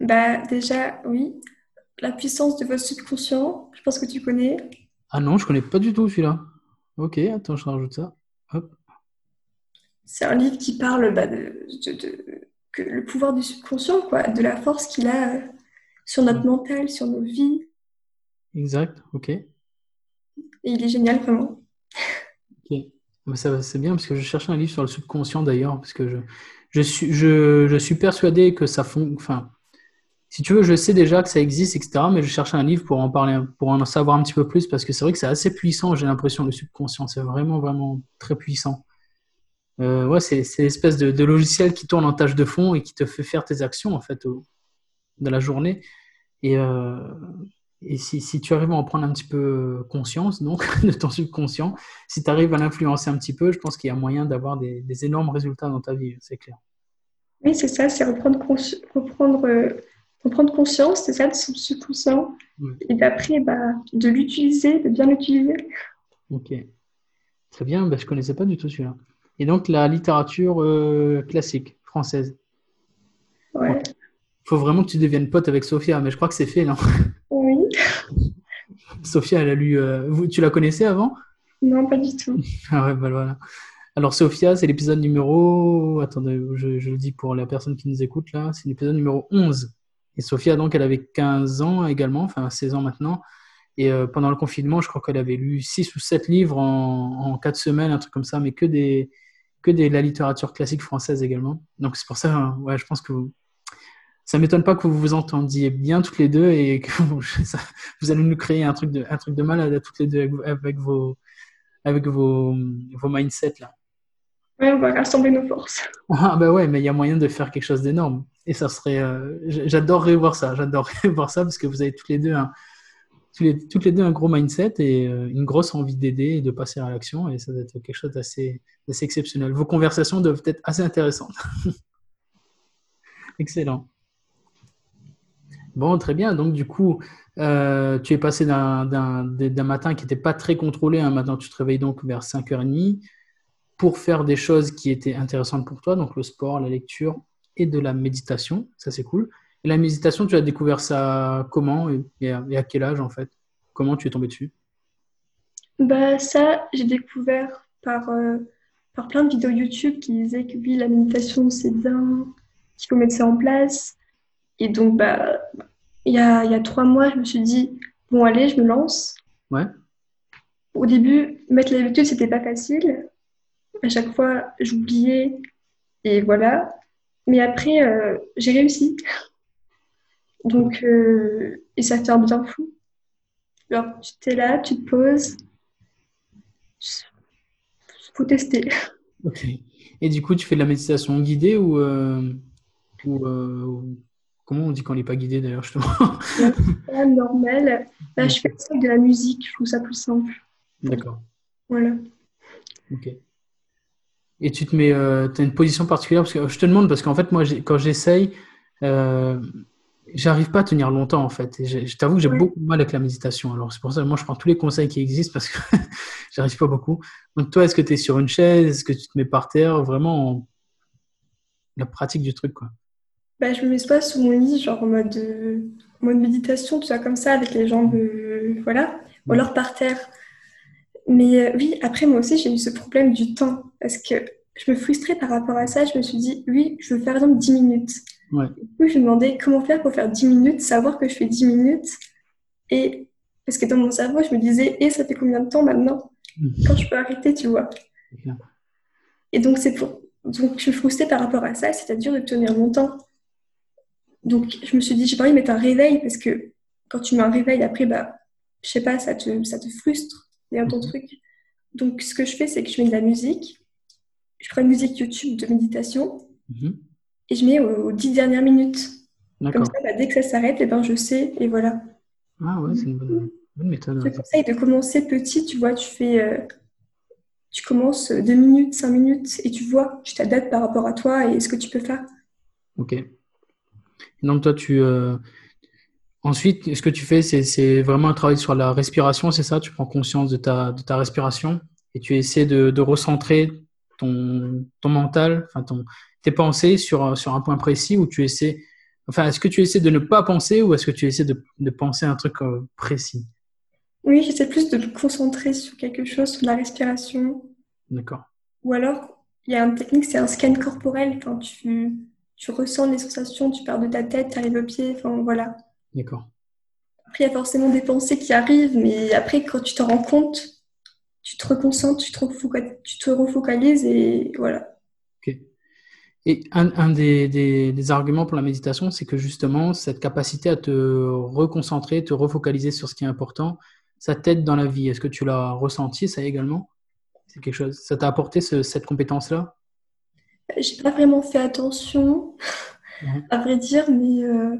[0.00, 1.40] Bah déjà, oui.
[2.00, 4.56] La puissance de votre subconscient, je pense que tu connais.
[5.10, 6.40] Ah non, je connais pas du tout celui-là.
[6.96, 8.16] Ok, attends, je rajoute ça.
[10.04, 11.66] C'est un livre qui parle bah, de,
[12.78, 15.40] que le pouvoir du subconscient, quoi, de la force qu'il a euh,
[16.06, 17.66] sur notre mental, sur nos vies.
[18.54, 19.28] Exact, ok.
[19.28, 19.46] Et
[20.64, 21.60] il est génial, vraiment.
[22.70, 22.78] Ok.
[23.34, 26.16] C'est bien parce que je cherchais un livre sur le subconscient d'ailleurs, parce que je,
[26.70, 28.86] je, suis, je, je suis persuadé que ça.
[29.16, 29.50] Enfin,
[30.30, 32.06] si tu veux, je sais déjà que ça existe, etc.
[32.12, 34.66] Mais je cherchais un livre pour en parler, pour en savoir un petit peu plus,
[34.66, 35.94] parce que c'est vrai que c'est assez puissant.
[35.94, 38.86] J'ai l'impression le subconscient, c'est vraiment, vraiment très puissant.
[39.80, 42.94] Euh, ouais, c'est l'espèce de, de, logiciel qui tourne en tâche de fond et qui
[42.94, 44.44] te fait faire tes actions en fait au,
[45.20, 45.82] de la journée.
[46.42, 46.98] Et, euh,
[47.82, 51.10] et si, si, tu arrives à en prendre un petit peu conscience, donc, de ton
[51.10, 51.76] subconscient,
[52.08, 54.56] si tu arrives à l'influencer un petit peu, je pense qu'il y a moyen d'avoir
[54.56, 56.56] des, des, énormes résultats dans ta vie, c'est clair.
[57.44, 58.40] Oui, c'est ça, c'est reprendre,
[58.94, 59.68] reprendre, euh,
[60.24, 62.36] reprendre conscience, c'est ça, de son subconscient.
[62.88, 65.54] Et d'après, bah, de l'utiliser, de bien l'utiliser.
[66.30, 66.52] Ok.
[67.50, 68.96] Très bien, bah, je ne connaissais pas du tout celui-là.
[69.38, 72.36] Et donc, la littérature euh, classique, française.
[73.54, 73.80] Ouais.
[73.86, 76.64] Il faut vraiment que tu deviennes pote avec Sophia, mais je crois que c'est fait,
[76.64, 76.76] non?
[77.30, 77.56] Oui.
[79.02, 79.78] Sophia, elle a lu.
[79.78, 81.14] Euh, tu la connaissais avant?
[81.62, 82.40] Non, pas du tout.
[82.70, 83.38] ah ouais, bah voilà.
[83.94, 86.00] Alors, Sophia, c'est l'épisode numéro.
[86.00, 88.52] Attendez, je, je, le dis pour la personne qui nous écoute là.
[88.52, 89.72] C'est l'épisode numéro 11.
[90.16, 93.22] Et Sophia, donc, elle avait 15 ans également, enfin 16 ans maintenant.
[93.76, 97.32] Et euh, pendant le confinement, je crois qu'elle avait lu 6 ou 7 livres en,
[97.32, 99.10] en 4 semaines, un truc comme ça, mais que, des,
[99.62, 101.62] que de la littérature classique française également.
[101.78, 103.32] Donc, c'est pour ça, ouais, je pense que vous,
[104.24, 107.20] ça m'étonne pas que vous vous entendiez bien toutes les deux et que vous,
[108.00, 110.30] vous allez nous créer un truc de, un truc de malade à toutes les deux
[110.44, 111.16] avec, vos,
[111.84, 112.54] avec vos,
[113.00, 113.74] vos mindsets là.
[114.60, 115.88] Ouais, on va rassembler nos forces.
[116.10, 118.24] Ah bah ouais, mais il y a moyen de faire quelque chose d'énorme.
[118.44, 120.54] Et ça serait, euh, j'adorerais voir ça.
[120.54, 122.50] J'adorerais voir ça parce que vous avez toutes les deux un,
[123.70, 126.80] toutes les deux un gros mindset et euh, une grosse envie d'aider et de passer
[126.80, 127.28] à l'action.
[127.28, 129.52] Et ça doit être quelque chose d'assez exceptionnel.
[129.52, 131.34] Vos conversations doivent être assez intéressantes.
[133.38, 133.88] Excellent.
[135.76, 136.34] Bon, très bien.
[136.34, 137.00] Donc, du coup,
[137.38, 140.98] euh, tu es passé d'un matin qui n'était pas très contrôlé.
[140.98, 143.00] Un matin, tu te réveilles donc vers 5h30
[143.76, 147.20] pour faire des choses qui étaient intéressantes pour toi, donc le sport, la lecture.
[147.56, 148.68] et de la méditation.
[148.76, 149.30] Ça, c'est cool.
[149.64, 151.88] Et la méditation, tu as découvert ça comment
[152.20, 153.28] et à, quel âge en fait?
[153.72, 154.50] Comment tu es tombé dessus?
[155.78, 158.38] Bah ça, j'ai découvert par, euh,
[158.94, 162.26] par plein de vidéos YouTube qui disaient que oui, la méditation c'est bien,
[162.76, 163.96] qu'il faut mettre ça en place.
[164.58, 165.38] Et donc, bah,
[166.04, 167.78] il y a, y a trois mois, je me suis dit,
[168.10, 169.14] bon allez, je me lance.
[169.50, 169.66] Ouais.
[170.74, 173.08] Au début, mettre l'habitude, c'était pas facile.
[173.82, 175.36] À chaque fois, j'oubliais
[176.04, 176.74] et voilà.
[177.26, 178.96] Mais après, euh, j'ai réussi.
[180.44, 182.70] Donc, euh, et ça fait un bien fou.
[183.70, 185.36] Alors, tu es là, tu te poses.
[188.14, 188.68] Faut tester.
[189.24, 189.46] Ok.
[190.00, 192.32] Et du coup, tu fais de la méditation guidée ou, euh,
[193.04, 193.96] ou
[194.44, 195.86] comment on dit quand on n'est pas guidé d'ailleurs justement?
[196.88, 197.88] Normal.
[198.16, 199.46] Là, je fais de la musique.
[199.46, 200.32] Je trouve ça plus simple.
[200.82, 201.20] D'accord.
[201.68, 201.94] Voilà.
[202.90, 203.08] Ok.
[204.40, 206.22] Et tu te mets, euh, as une position particulière?
[206.22, 208.32] Parce que je te demande parce qu'en fait moi quand j'essaye,
[208.84, 209.42] euh,
[210.14, 211.58] j'arrive pas à tenir longtemps en fait.
[211.60, 213.52] Et je t'avoue que j'ai beaucoup de mal avec la méditation.
[213.52, 215.58] Alors c'est pour ça que moi je prends tous les conseils qui existent parce que
[216.32, 217.00] j'arrive pas beaucoup.
[217.36, 219.48] Donc toi, est-ce que tu es sur une chaise, est-ce que tu te mets par
[219.48, 220.46] terre, vraiment
[221.76, 222.68] la pratique du truc quoi.
[223.40, 225.60] Bah, je me mets pas sous mon lit, genre en mode, euh,
[226.00, 229.98] mode méditation, tout ça comme ça, avec les jambes, euh, voilà, ou alors par terre.
[231.06, 233.62] Mais euh, oui, après, moi aussi, j'ai eu ce problème du temps.
[233.80, 234.14] Parce que
[234.58, 235.84] je me frustrais par rapport à ça.
[235.84, 237.90] Je me suis dit, oui, je veux faire, exemple, 10 minutes.
[238.32, 238.46] Ouais.
[238.78, 241.46] Du je me demandais comment faire pour faire 10 minutes, savoir que je fais 10
[241.46, 241.88] minutes.
[242.70, 243.08] Et
[243.46, 246.12] parce que dans mon cerveau, je me disais, et ça fait combien de temps maintenant
[246.36, 246.48] mmh.
[246.66, 247.70] Quand je peux arrêter, tu vois?
[249.32, 250.00] Et donc, c'est pour...
[250.24, 251.72] donc, je me frustrais par rapport à ça.
[251.72, 252.98] C'est-à-dire de tenir longtemps.
[254.24, 256.52] Donc, je me suis dit, j'ai pas envie de mettre un réveil parce que
[256.88, 258.16] quand tu mets un réveil, après, bah,
[258.62, 261.04] je sais pas, ça te, ça te frustre un ton truc.
[261.74, 263.60] Donc, ce que je fais, c'est que je mets de la musique.
[264.38, 266.76] Je prends une musique YouTube de méditation mhm.
[267.28, 268.90] et je mets aux, dix dernières minutes.
[269.40, 271.80] Comme ça, bah, dès que ça s'arrête, et eh ben, je sais et voilà.
[272.44, 274.02] Ah ouais, c'est une bonne, méthode.
[274.04, 276.20] Je te conseille de commencer petit, tu vois, tu fais.
[276.20, 276.38] Euh,
[277.50, 281.32] tu commences deux minutes, cinq minutes et tu vois, tu t'adaptes par rapport à toi
[281.32, 282.04] et ce que tu peux faire.
[282.76, 282.94] Ok.
[284.22, 284.80] Donc, toi, tu.
[284.80, 285.16] Euh,
[286.22, 289.60] Ensuite, ce que tu fais, c'est vraiment un travail sur la respiration, c'est ça?
[289.60, 291.60] Tu prends conscience de ta, de ta respiration
[291.94, 293.52] et tu essaies de, de recentrer
[293.98, 295.84] ton, ton mental, enfin ton,
[296.22, 298.64] tes pensées sur, sur un point précis où tu essaies.
[299.06, 301.42] Enfin, est-ce que tu essaies de ne pas penser ou est-ce que tu essaies de,
[301.58, 303.26] de penser à un truc euh, précis?
[304.04, 307.44] Oui, j'essaie plus de me concentrer sur quelque chose, sur la respiration.
[307.90, 308.22] D'accord.
[308.64, 311.14] Ou alors, il y a une technique, c'est un scan corporel.
[311.16, 311.96] Enfin, tu,
[312.36, 315.56] tu ressens les sensations, tu pars de ta tête, tu arrives au pied, enfin voilà.
[315.94, 316.28] D'accord.
[317.06, 320.02] Après, il y a forcément des pensées qui arrivent, mais après, quand tu te rends
[320.02, 320.57] compte,
[321.22, 322.24] tu te reconcentres, tu te,
[322.82, 324.78] tu te refocalises et voilà.
[326.26, 330.70] Et un, des, des, arguments pour la méditation, c'est que justement, cette capacité à te
[330.70, 333.58] reconcentrer, te refocaliser sur ce qui est important,
[333.98, 334.88] ça t'aide dans la vie.
[334.88, 336.68] Est-ce que tu l'as ressenti, ça également?
[337.28, 337.78] C'est quelque chose.
[337.78, 339.56] Ça t'a apporté cette compétence-là?
[340.58, 342.36] J'ai pas vraiment fait attention,
[343.30, 344.54] à vrai dire, mais euh,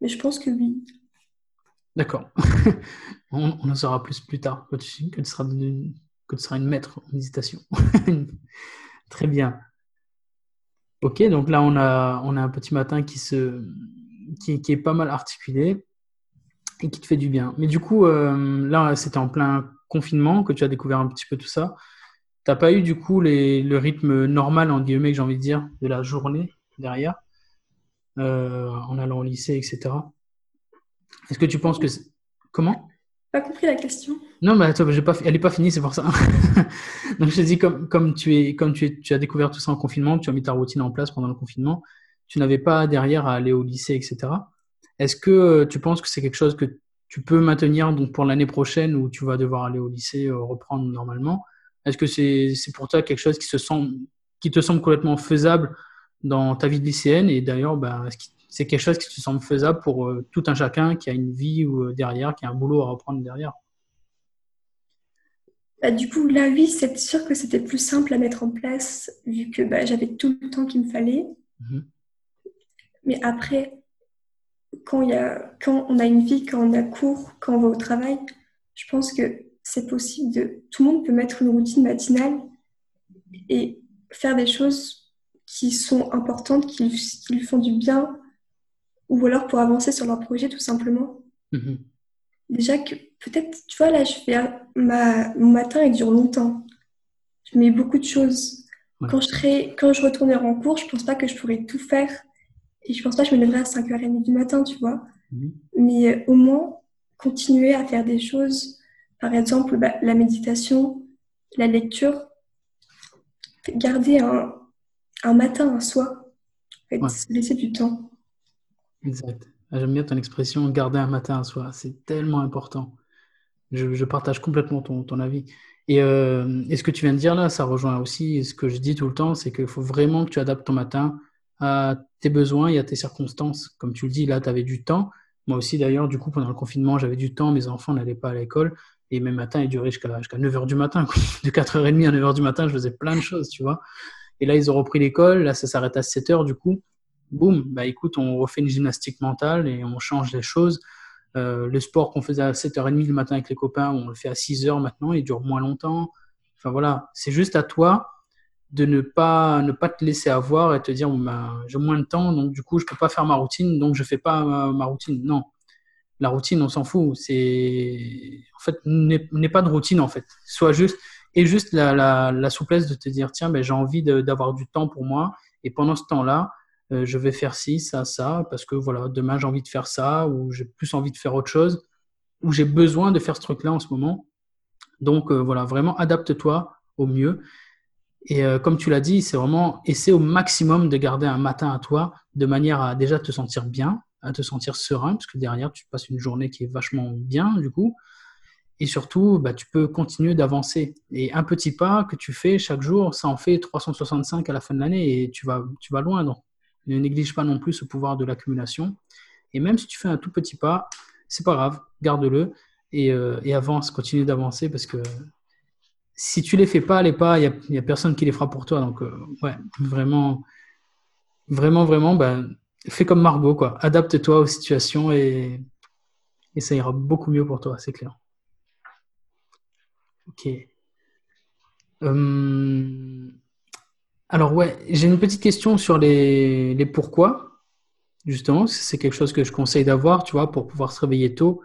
[0.00, 0.84] mais je pense que oui.
[1.96, 2.30] D'accord.
[3.32, 5.44] on, en saura plus plus tard que tu, seras,
[6.28, 7.60] que tu une maître en méditation.
[9.10, 9.58] Très bien.
[11.02, 13.62] Ok, donc là on a, un petit matin qui, se,
[14.44, 15.84] qui, est pas mal articulé
[16.82, 17.54] et qui te fait du bien.
[17.58, 21.26] Mais du coup, euh, là c'était en plein confinement que tu as découvert un petit
[21.28, 21.76] peu tout ça.
[22.44, 25.42] Tu n'as pas eu du coup le rythme normal, en guillemets, que j'ai envie de
[25.42, 27.14] dire, de la journée derrière
[28.18, 29.94] euh, en allant au lycée, etc.
[31.30, 31.86] Est-ce que tu penses que...
[32.52, 32.88] Comment
[33.32, 34.18] Pas compris la question.
[34.40, 36.04] Non, mais attends, pas, elle n'est pas finie, c'est pour ça.
[37.18, 39.60] Donc je te dis, comme, comme, tu, es, comme tu, es, tu as découvert tout
[39.60, 41.82] ça en confinement, tu as mis ta routine en place pendant le confinement,
[42.28, 44.28] tu n'avais pas derrière à aller au lycée, etc.
[44.98, 48.24] Est-ce que euh, tu penses que c'est quelque chose que tu peux maintenir donc pour
[48.24, 51.44] l'année prochaine où tu vas devoir aller au lycée, euh, reprendre normalement?
[51.84, 53.90] Est-ce que c'est pour toi quelque chose qui, se sent,
[54.40, 55.76] qui te semble complètement faisable
[56.24, 57.30] dans ta vie de lycéenne?
[57.30, 58.04] Et d'ailleurs, bah,
[58.56, 61.30] c'est quelque chose qui te semble faisable pour euh, tout un chacun qui a une
[61.30, 63.52] vie ou, euh, derrière, qui a un boulot à reprendre derrière
[65.82, 69.12] bah, Du coup, là, oui, c'est sûr que c'était plus simple à mettre en place
[69.26, 71.26] vu que bah, j'avais tout le temps qu'il me fallait.
[71.60, 71.84] Mhm.
[73.04, 73.74] Mais après,
[74.86, 77.68] quand, y a, quand on a une vie, quand on a cours, quand on va
[77.68, 78.18] au travail,
[78.74, 80.62] je pense que c'est possible de.
[80.70, 82.40] Tout le monde peut mettre une routine matinale
[83.50, 85.12] et faire des choses
[85.44, 86.88] qui sont importantes, qui,
[87.30, 88.18] lui font du bien,
[89.08, 91.20] ou alors pour avancer sur leur projet tout simplement.
[91.52, 91.78] Mhm.
[92.48, 94.36] Déjà que peut-être, tu vois, là, je fais
[94.76, 96.64] ma, mon matin, il dure longtemps.
[97.44, 98.64] Je mets beaucoup de choses.
[99.10, 101.78] Quand, je serai, quand je retournerai en cours, je pense pas que je pourrais tout
[101.78, 102.10] faire.
[102.84, 105.02] Et je pense pas que je me lèverai à 5h30 du matin, tu vois.
[105.32, 105.52] Mhm.
[105.76, 106.78] Mais euh, au moins,
[107.18, 108.78] continuer à faire des choses,
[109.20, 111.02] par exemple bah, la méditation,
[111.56, 112.28] la lecture,
[113.68, 114.54] garder un,
[115.24, 116.32] un matin à soi,
[116.90, 118.10] se laisser du temps.
[119.06, 119.48] Exact.
[119.72, 121.70] Ah, j'aime bien ton expression, garder un matin à soi.
[121.72, 122.94] C'est tellement important.
[123.72, 125.44] Je, je, partage complètement ton, ton avis.
[125.88, 128.68] Et, euh, et, ce que tu viens de dire là, ça rejoint aussi ce que
[128.68, 131.18] je dis tout le temps, c'est qu'il faut vraiment que tu adaptes ton matin
[131.60, 133.68] à tes besoins et à tes circonstances.
[133.78, 135.10] Comme tu le dis, là, tu avais du temps.
[135.46, 137.52] Moi aussi, d'ailleurs, du coup, pendant le confinement, j'avais du temps.
[137.52, 138.76] Mes enfants n'allaient pas à l'école.
[139.10, 141.06] Et mes matins, ils duraient jusqu'à 9h du matin.
[141.44, 143.80] De 4h30 à 9h du matin, je faisais plein de choses, tu vois.
[144.40, 145.42] Et là, ils ont repris l'école.
[145.44, 146.82] Là, ça s'arrête à 7h, du coup.
[147.30, 150.80] Boum, bah écoute, on refait une gymnastique mentale et on change les choses.
[151.36, 154.28] Euh, le sport qu'on faisait à 7h30 le matin avec les copains, on le fait
[154.28, 156.10] à 6h maintenant, il dure moins longtemps.
[156.56, 158.08] Enfin voilà, c'est juste à toi
[158.70, 162.04] de ne pas, ne pas te laisser avoir et te dire ben, j'ai moins de
[162.04, 164.84] temps, donc du coup je peux pas faire ma routine, donc je fais pas ma,
[164.86, 165.22] routine.
[165.24, 165.44] Non,
[166.20, 167.16] la routine on s'en fout.
[167.16, 170.24] C'est en fait n'est pas de routine en fait.
[170.46, 170.98] Soit juste
[171.34, 174.88] et juste la, la, souplesse de te dire tiens ben, j'ai envie d'avoir du temps
[174.88, 175.34] pour moi
[175.64, 176.50] et pendant ce temps-là
[176.92, 179.86] euh, je vais faire ci, ça, ça parce que voilà demain j'ai envie de faire
[179.86, 181.82] ça ou j'ai plus envie de faire autre chose
[182.42, 184.26] ou j'ai besoin de faire ce truc-là en ce moment.
[185.00, 187.42] Donc euh, voilà vraiment adapte-toi au mieux
[188.28, 191.70] et euh, comme tu l'as dit, c'est vraiment essayer au maximum de garder un matin
[191.70, 195.38] à toi de manière à déjà te sentir bien, à te sentir serein, parce que
[195.38, 197.94] derrière, tu passes une journée qui est vachement bien, du coup.
[198.80, 200.94] Et surtout, bah, tu peux continuer d'avancer.
[201.12, 204.60] Et un petit pas que tu fais chaque jour, ça en fait 365 à la
[204.60, 206.24] fin de l'année et tu vas, tu vas loin.
[206.24, 206.38] Donc,
[206.86, 208.96] ne néglige pas non plus ce pouvoir de l'accumulation.
[209.52, 210.88] Et même si tu fais un tout petit pas,
[211.28, 212.52] c'est pas grave, garde-le
[212.92, 215.02] et, euh, avance, continue d'avancer parce que
[216.14, 218.64] si tu les fais pas, les pas, il n'y a, personne qui les fera pour
[218.64, 218.80] toi.
[218.80, 220.42] Donc, euh, ouais, vraiment,
[221.48, 222.56] vraiment, vraiment, ben,
[222.88, 223.58] fais comme Margot.
[223.80, 225.60] Adapte-toi aux situations et,
[226.54, 228.18] et, ça ira beaucoup mieux pour toi, c'est clair.
[230.28, 230.48] Ok.
[232.00, 233.32] Hum,
[234.28, 237.60] alors, ouais, j'ai une petite question sur les, pourquoi,
[238.24, 238.66] justement.
[238.66, 241.62] C'est quelque chose que je conseille d'avoir, tu vois, pour pouvoir se réveiller tôt.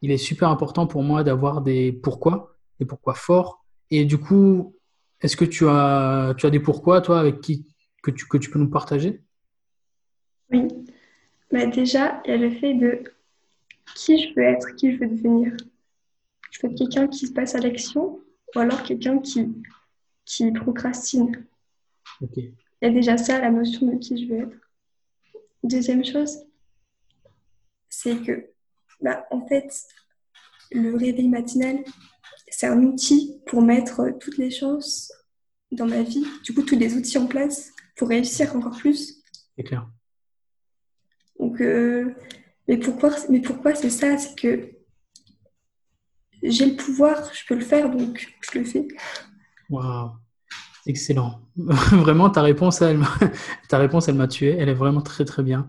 [0.00, 3.62] Il est super important pour moi d'avoir des pourquoi, des pourquoi forts
[3.94, 4.74] et du coup,
[5.20, 7.66] est-ce que tu as, tu as des pourquoi, toi, avec qui
[8.02, 9.20] que tu, peux nous partager?
[10.50, 10.66] Oui.
[11.52, 13.04] Bah déjà, il y a le fait de
[13.94, 15.52] qui je veux être, qui je veux devenir.
[16.50, 18.18] Je veux être quelqu'un qui se passe à l'action
[18.54, 21.44] ou alors quelqu'un qui procrastine.
[22.20, 24.56] Il y a déjà ça, la notion de qui je veux être.
[25.62, 26.38] Deuxième chose,
[27.88, 28.50] c'est que,
[29.00, 29.72] bah, en fait,
[30.72, 31.84] le réveil matinal,
[32.48, 35.12] c'est un outil pour mettre toutes les chances
[35.70, 39.22] dans ma vie, du coup tous les outils en place pour réussir encore plus.
[39.56, 39.88] C'est clair.
[41.38, 42.14] Donc, euh,
[42.68, 44.18] mais pourquoi, mais pourquoi c'est ça?
[44.18, 44.72] C'est que
[46.42, 48.88] j'ai le pouvoir, je peux le faire, donc je le fais.
[49.70, 50.10] Waouh,
[50.86, 51.40] excellent.
[51.56, 54.56] vraiment, ta réponse, elle, m'a tué.
[54.58, 55.66] Elle est vraiment très très bien.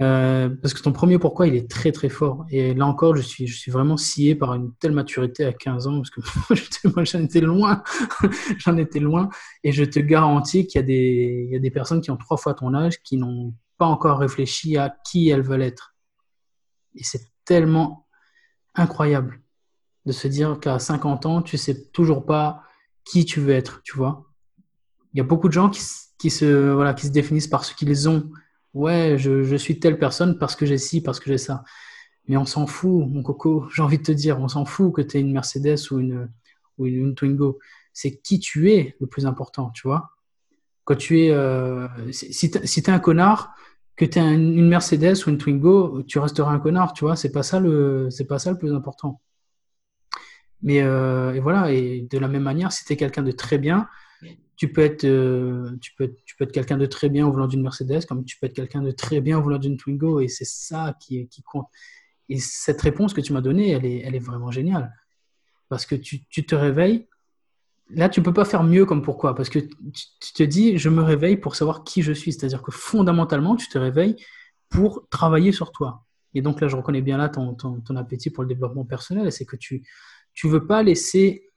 [0.00, 2.46] Euh, parce que ton premier pourquoi, il est très très fort.
[2.50, 5.86] Et là encore, je suis, je suis vraiment scié par une telle maturité à 15
[5.86, 6.20] ans, parce que
[6.94, 7.82] moi, j'en étais loin.
[8.58, 9.28] j'en étais loin.
[9.64, 12.16] Et je te garantis qu'il y, a des, il y a des personnes qui ont
[12.16, 15.94] trois fois ton âge qui n'ont pas encore réfléchi à qui elles veulent être.
[16.94, 18.06] Et c'est tellement
[18.74, 19.40] incroyable
[20.06, 22.62] de se dire qu'à 50 ans, tu sais toujours pas
[23.04, 24.27] qui tu veux être, tu vois.
[25.14, 28.08] Il y a beaucoup de gens qui, se, voilà, qui se définissent par ce qu'ils
[28.08, 28.30] ont
[28.74, 31.64] ouais, je, suis telle personne parce que j'ai ci, parce que j'ai ça.
[32.26, 35.02] Mais on s'en fout, mon coco, j'ai envie de te dire, on s'en fout que
[35.02, 36.30] tu aies une Mercedes ou une,
[36.78, 37.58] ou une, Twingo.
[37.92, 40.10] C'est qui tu es le plus important, tu vois?
[40.84, 43.54] Quand tu es, euh, si tu es un connard,
[43.96, 47.16] que tu aies une Mercedes ou une Twingo, tu resteras un connard, tu vois?
[47.16, 49.20] C'est pas ça le, pas ça le plus important.
[50.62, 53.58] Mais euh, et voilà, et de la même manière, si tu es quelqu'un de très
[53.58, 53.88] bien,
[54.58, 57.46] tu peux être, euh, tu peux, tu peux être quelqu'un de très bien au volant
[57.46, 60.26] d'une Mercedes, comme tu peux être quelqu'un de très bien au volant d'une Twingo, et
[60.26, 61.68] c'est ça qui, compte.
[62.28, 64.92] Et cette réponse que tu m'as donnée, elle est, elle est vraiment géniale.
[65.68, 67.06] Parce que tu, tu te réveilles,
[67.90, 69.36] là, tu peux pas faire mieux comme pourquoi.
[69.36, 72.32] Parce que tu, te dis, je me réveille pour savoir qui je suis.
[72.32, 74.16] C'est-à-dire que fondamentalement, tu te réveilles
[74.70, 76.04] pour travailler sur toi.
[76.34, 79.30] Et donc là, je reconnais bien là ton, ton, ton appétit pour le développement personnel,
[79.30, 79.84] c'est que tu
[80.42, 81.47] ne veux pas laisser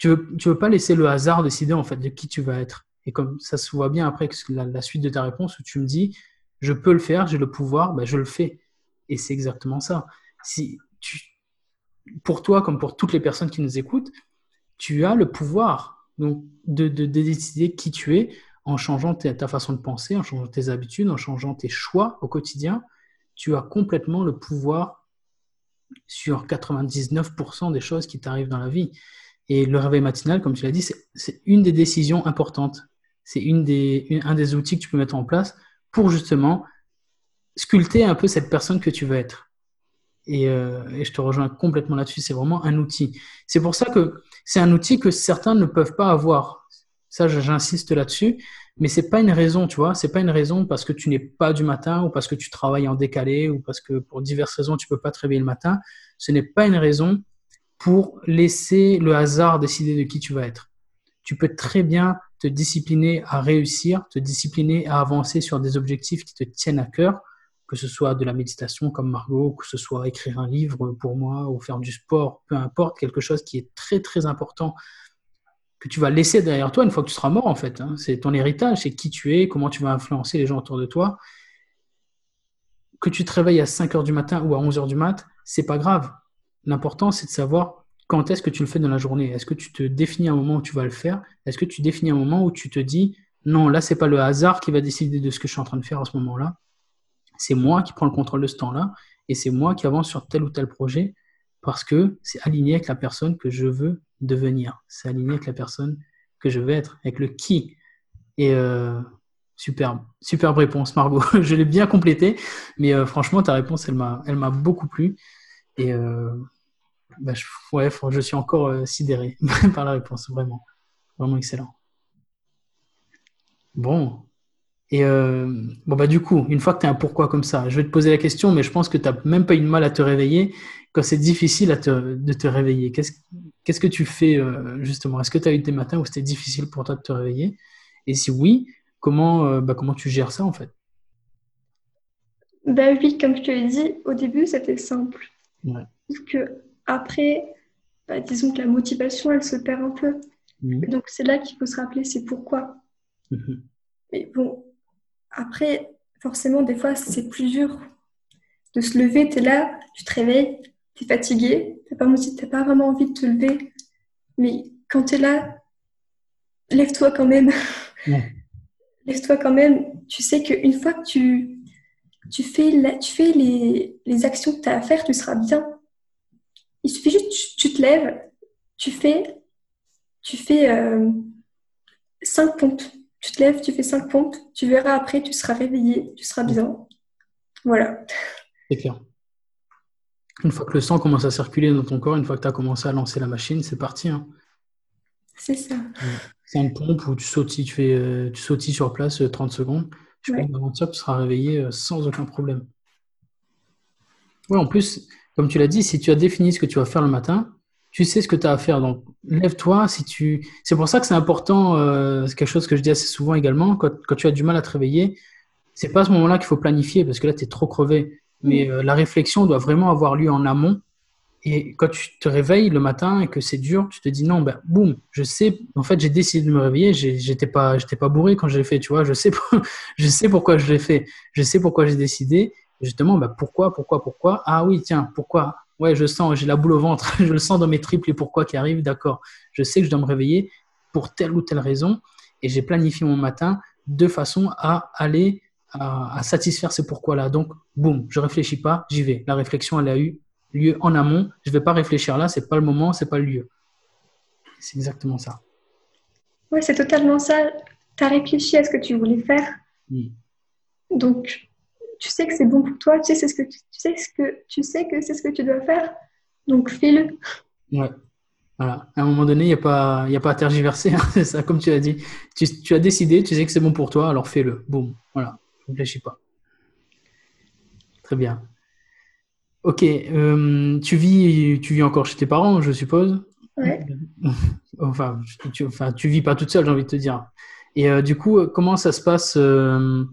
[0.00, 2.86] tu veux, veux pas laisser le hasard décider en fait de qui tu vas être.
[3.04, 5.78] Et comme ça se voit bien après la, la suite de ta réponse où tu
[5.78, 6.16] me dis,
[6.60, 8.60] je peux le faire, j'ai le pouvoir, ben je le fais.
[9.10, 10.06] Et c'est exactement ça.
[10.42, 11.20] Si tu,
[12.24, 14.10] pour toi, comme pour toutes les personnes qui nous écoutent,
[14.78, 18.34] tu as le pouvoir Donc, de, de, décider qui tu es
[18.64, 22.28] en changeant ta façon de penser, en changeant tes habitudes, en changeant tes choix au
[22.28, 22.82] quotidien,
[23.34, 25.06] tu as complètement le pouvoir
[26.06, 28.92] sur 99% des choses qui t'arrivent dans la vie.
[29.50, 32.84] Et le réveil matinal, comme tu l'as dit, c'est une des décisions importantes.
[33.24, 35.56] C'est une des, un des outils que tu peux mettre en place
[35.90, 36.64] pour justement
[37.56, 39.50] sculpter un peu cette personne que tu veux être.
[40.26, 42.20] Et, euh, et je te rejoins complètement là-dessus.
[42.20, 43.20] C'est vraiment un outil.
[43.48, 46.68] C'est pour ça que c'est un outil que certains ne peuvent pas avoir.
[47.08, 48.40] Ça, j'insiste là-dessus.
[48.76, 49.96] Mais c'est pas une raison, tu vois.
[49.96, 52.50] C'est pas une raison parce que tu n'es pas du matin ou parce que tu
[52.50, 55.44] travailles en décalé ou parce que pour diverses raisons tu peux pas te réveiller le
[55.44, 55.80] matin.
[56.18, 57.20] Ce n'est pas une raison
[57.80, 60.70] pour laisser le hasard décider de qui tu vas être.
[61.24, 66.24] Tu peux très bien te discipliner à réussir, te discipliner à avancer sur des objectifs
[66.24, 67.20] qui te tiennent à cœur,
[67.66, 71.16] que ce soit de la méditation comme Margot, que ce soit écrire un livre pour
[71.16, 74.74] moi ou faire du sport, peu importe, quelque chose qui est très très important
[75.78, 77.80] que tu vas laisser derrière toi une fois que tu seras mort, en fait.
[77.80, 77.94] Hein.
[77.96, 80.84] C'est ton héritage, c'est qui tu es, comment tu vas influencer les gens autour de
[80.84, 81.16] toi.
[83.00, 85.26] Que tu te réveilles à 5 heures du matin ou à 11 heures du mat,
[85.46, 86.12] c'est pas grave.
[86.64, 89.30] L'important, c'est de savoir quand est-ce que tu le fais dans la journée.
[89.30, 91.22] Est-ce que tu te définis un moment où tu vas le faire?
[91.46, 94.20] Est-ce que tu définis un moment où tu te dis non, là, c'est pas le
[94.20, 96.16] hasard qui va décider de ce que je suis en train de faire à ce
[96.18, 96.56] moment-là.
[97.38, 98.92] C'est moi qui prends le contrôle de ce temps-là
[99.28, 101.14] et c'est moi qui avance sur tel ou tel projet
[101.62, 104.82] parce que c'est aligné avec la personne que je veux devenir.
[104.88, 105.98] C'est aligné avec la personne
[106.38, 107.76] que je vais être, avec le qui.
[108.36, 109.00] Et euh,
[109.56, 111.22] superbe, superbe réponse, Margot.
[111.40, 112.36] je l'ai bien complété,
[112.78, 115.16] mais euh, franchement, ta réponse, elle m'a beaucoup plu.
[115.80, 116.30] Et euh,
[117.20, 119.36] bah, je, ouais, je suis encore sidéré
[119.74, 120.64] par la réponse, vraiment,
[121.18, 121.74] vraiment excellent.
[123.74, 124.22] Bon,
[124.90, 127.76] et bon, bah, du coup, une fois que tu as un pourquoi comme ça, je
[127.76, 129.66] vais te poser la question, mais je pense que tu n'as même pas eu de
[129.66, 130.52] mal à te réveiller
[130.92, 132.90] quand c'est difficile de te réveiller.
[132.92, 135.20] Qu'est-ce que tu fais euh, justement?
[135.20, 137.56] Est-ce que tu as eu des matins où c'était difficile pour toi de te réveiller?
[138.06, 138.66] Et si oui,
[138.98, 140.70] comment, euh, bah, comment tu gères ça en fait?
[142.66, 145.24] Bah oui, comme je te l'ai dit, au début c'était simple.
[146.26, 147.54] Que après,
[148.08, 150.20] bah, disons que la motivation elle se perd un peu.
[150.62, 150.86] Mmh.
[150.86, 152.76] Donc c'est là qu'il faut se rappeler c'est pourquoi.
[153.30, 153.54] Mmh
[154.12, 154.64] Mais bon,
[155.30, 157.80] après, forcément, des fois c'est plus dur
[158.74, 160.60] de se lever, tu es là, tu te réveilles,
[160.94, 163.72] tu es fatigué, tu n'as pas, vraiment envie de te lever,
[164.38, 165.56] mais quand tu es là,
[166.70, 167.50] lève-toi quand même.
[169.06, 170.06] lève-toi quand même.
[170.08, 171.59] Tu sais qu'une fois que tu,
[172.28, 175.66] tu fais, tu fais les, les actions que tu as à faire, tu seras bien.
[176.82, 178.20] Il suffit juste tu, tu te lèves,
[178.76, 179.36] tu fais,
[180.22, 181.10] tu fais euh,
[182.22, 182.82] cinq pompes.
[183.20, 186.42] Tu te lèves, tu fais cinq pompes, tu verras après, tu seras réveillé, tu seras
[186.42, 186.86] bien.
[187.64, 188.04] Voilà.
[188.70, 188.98] C'est clair.
[190.42, 192.48] Une fois que le sang commence à circuler dans ton corps, une fois que tu
[192.48, 194.08] as commencé à lancer la machine, c'est parti.
[194.08, 194.26] Hein.
[195.36, 195.76] C'est ça.
[196.46, 199.52] C'est une pompe où tu sautilles, tu, fais, euh, tu sautilles sur place 30 euh,
[199.52, 199.94] secondes.
[200.22, 200.46] Je ouais.
[200.48, 202.66] pense tu seras réveillé euh, sans aucun problème.
[204.48, 206.84] Oui, en plus, comme tu l'as dit, si tu as défini ce que tu vas
[206.84, 207.52] faire le matin,
[207.90, 208.80] tu sais ce que tu as à faire.
[208.80, 209.88] Donc, lève-toi.
[209.88, 210.46] Si tu...
[210.64, 211.76] C'est pour ça que c'est important,
[212.26, 214.56] c'est quelque chose que je dis assez souvent également, quand, quand tu as du mal
[214.56, 215.18] à te réveiller,
[215.74, 218.20] c'est pas à ce moment-là qu'il faut planifier parce que là, tu es trop crevé
[218.42, 218.70] mais mm.
[218.70, 220.80] euh, la réflexion doit vraiment avoir lieu en amont.
[221.42, 224.42] Et quand tu te réveilles le matin et que c'est dur, tu te dis non,
[224.42, 228.10] ben boum, je sais, en fait, j'ai décidé de me réveiller, j'étais pas, j'étais pas
[228.10, 229.30] bourré quand je l'ai fait, tu vois, je sais,
[229.96, 234.02] je sais pourquoi je l'ai fait, je sais pourquoi j'ai décidé, justement, ben pourquoi, pourquoi,
[234.02, 237.38] pourquoi, ah oui, tiens, pourquoi, ouais, je sens, j'ai la boule au ventre, je le
[237.38, 239.22] sens dans mes triples et pourquoi qui arrivent, d'accord,
[239.52, 240.50] je sais que je dois me réveiller
[240.92, 242.00] pour telle ou telle raison,
[242.42, 247.28] et j'ai planifié mon matin de façon à aller à, satisfaire ce pourquoi-là.
[247.28, 249.24] Donc, boum, je réfléchis pas, j'y vais.
[249.26, 250.20] La réflexion, elle a eu
[250.52, 251.30] lieu en amont.
[251.42, 253.48] Je vais pas réfléchir là, c'est pas le moment, c'est pas le lieu.
[254.58, 255.40] C'est exactement ça.
[256.50, 257.50] Oui, c'est totalement ça.
[257.96, 259.54] Tu as réfléchi à ce que tu voulais faire.
[260.90, 261.48] Donc,
[261.98, 264.38] tu sais que c'est bon pour toi, tu sais, ce que tu, sais ce que
[264.48, 265.94] tu sais que c'est ce que tu dois faire.
[266.46, 267.18] Donc, fais-le.
[267.72, 267.90] Ouais.
[268.58, 268.88] Voilà.
[268.94, 270.92] À un moment donné, il n'y a, pas, a pas à tergiverser.
[270.92, 272.04] Hein, c'est ça, comme tu as dit.
[272.36, 274.64] Tu, tu, as décidé, tu sais que c'est bon pour toi, alors fais-le.
[274.68, 274.94] Boum.
[275.14, 275.38] Voilà
[275.70, 276.18] réfléchis pas.
[278.02, 278.42] Très bien.
[279.62, 283.22] Ok, euh, tu, vis, tu vis encore chez tes parents, je suppose
[283.56, 283.84] Ouais.
[284.78, 285.20] enfin,
[285.52, 287.26] tu, enfin, tu vis pas toute seule, j'ai envie de te dire.
[287.76, 290.04] Et euh, du coup, comment ça se passe euh,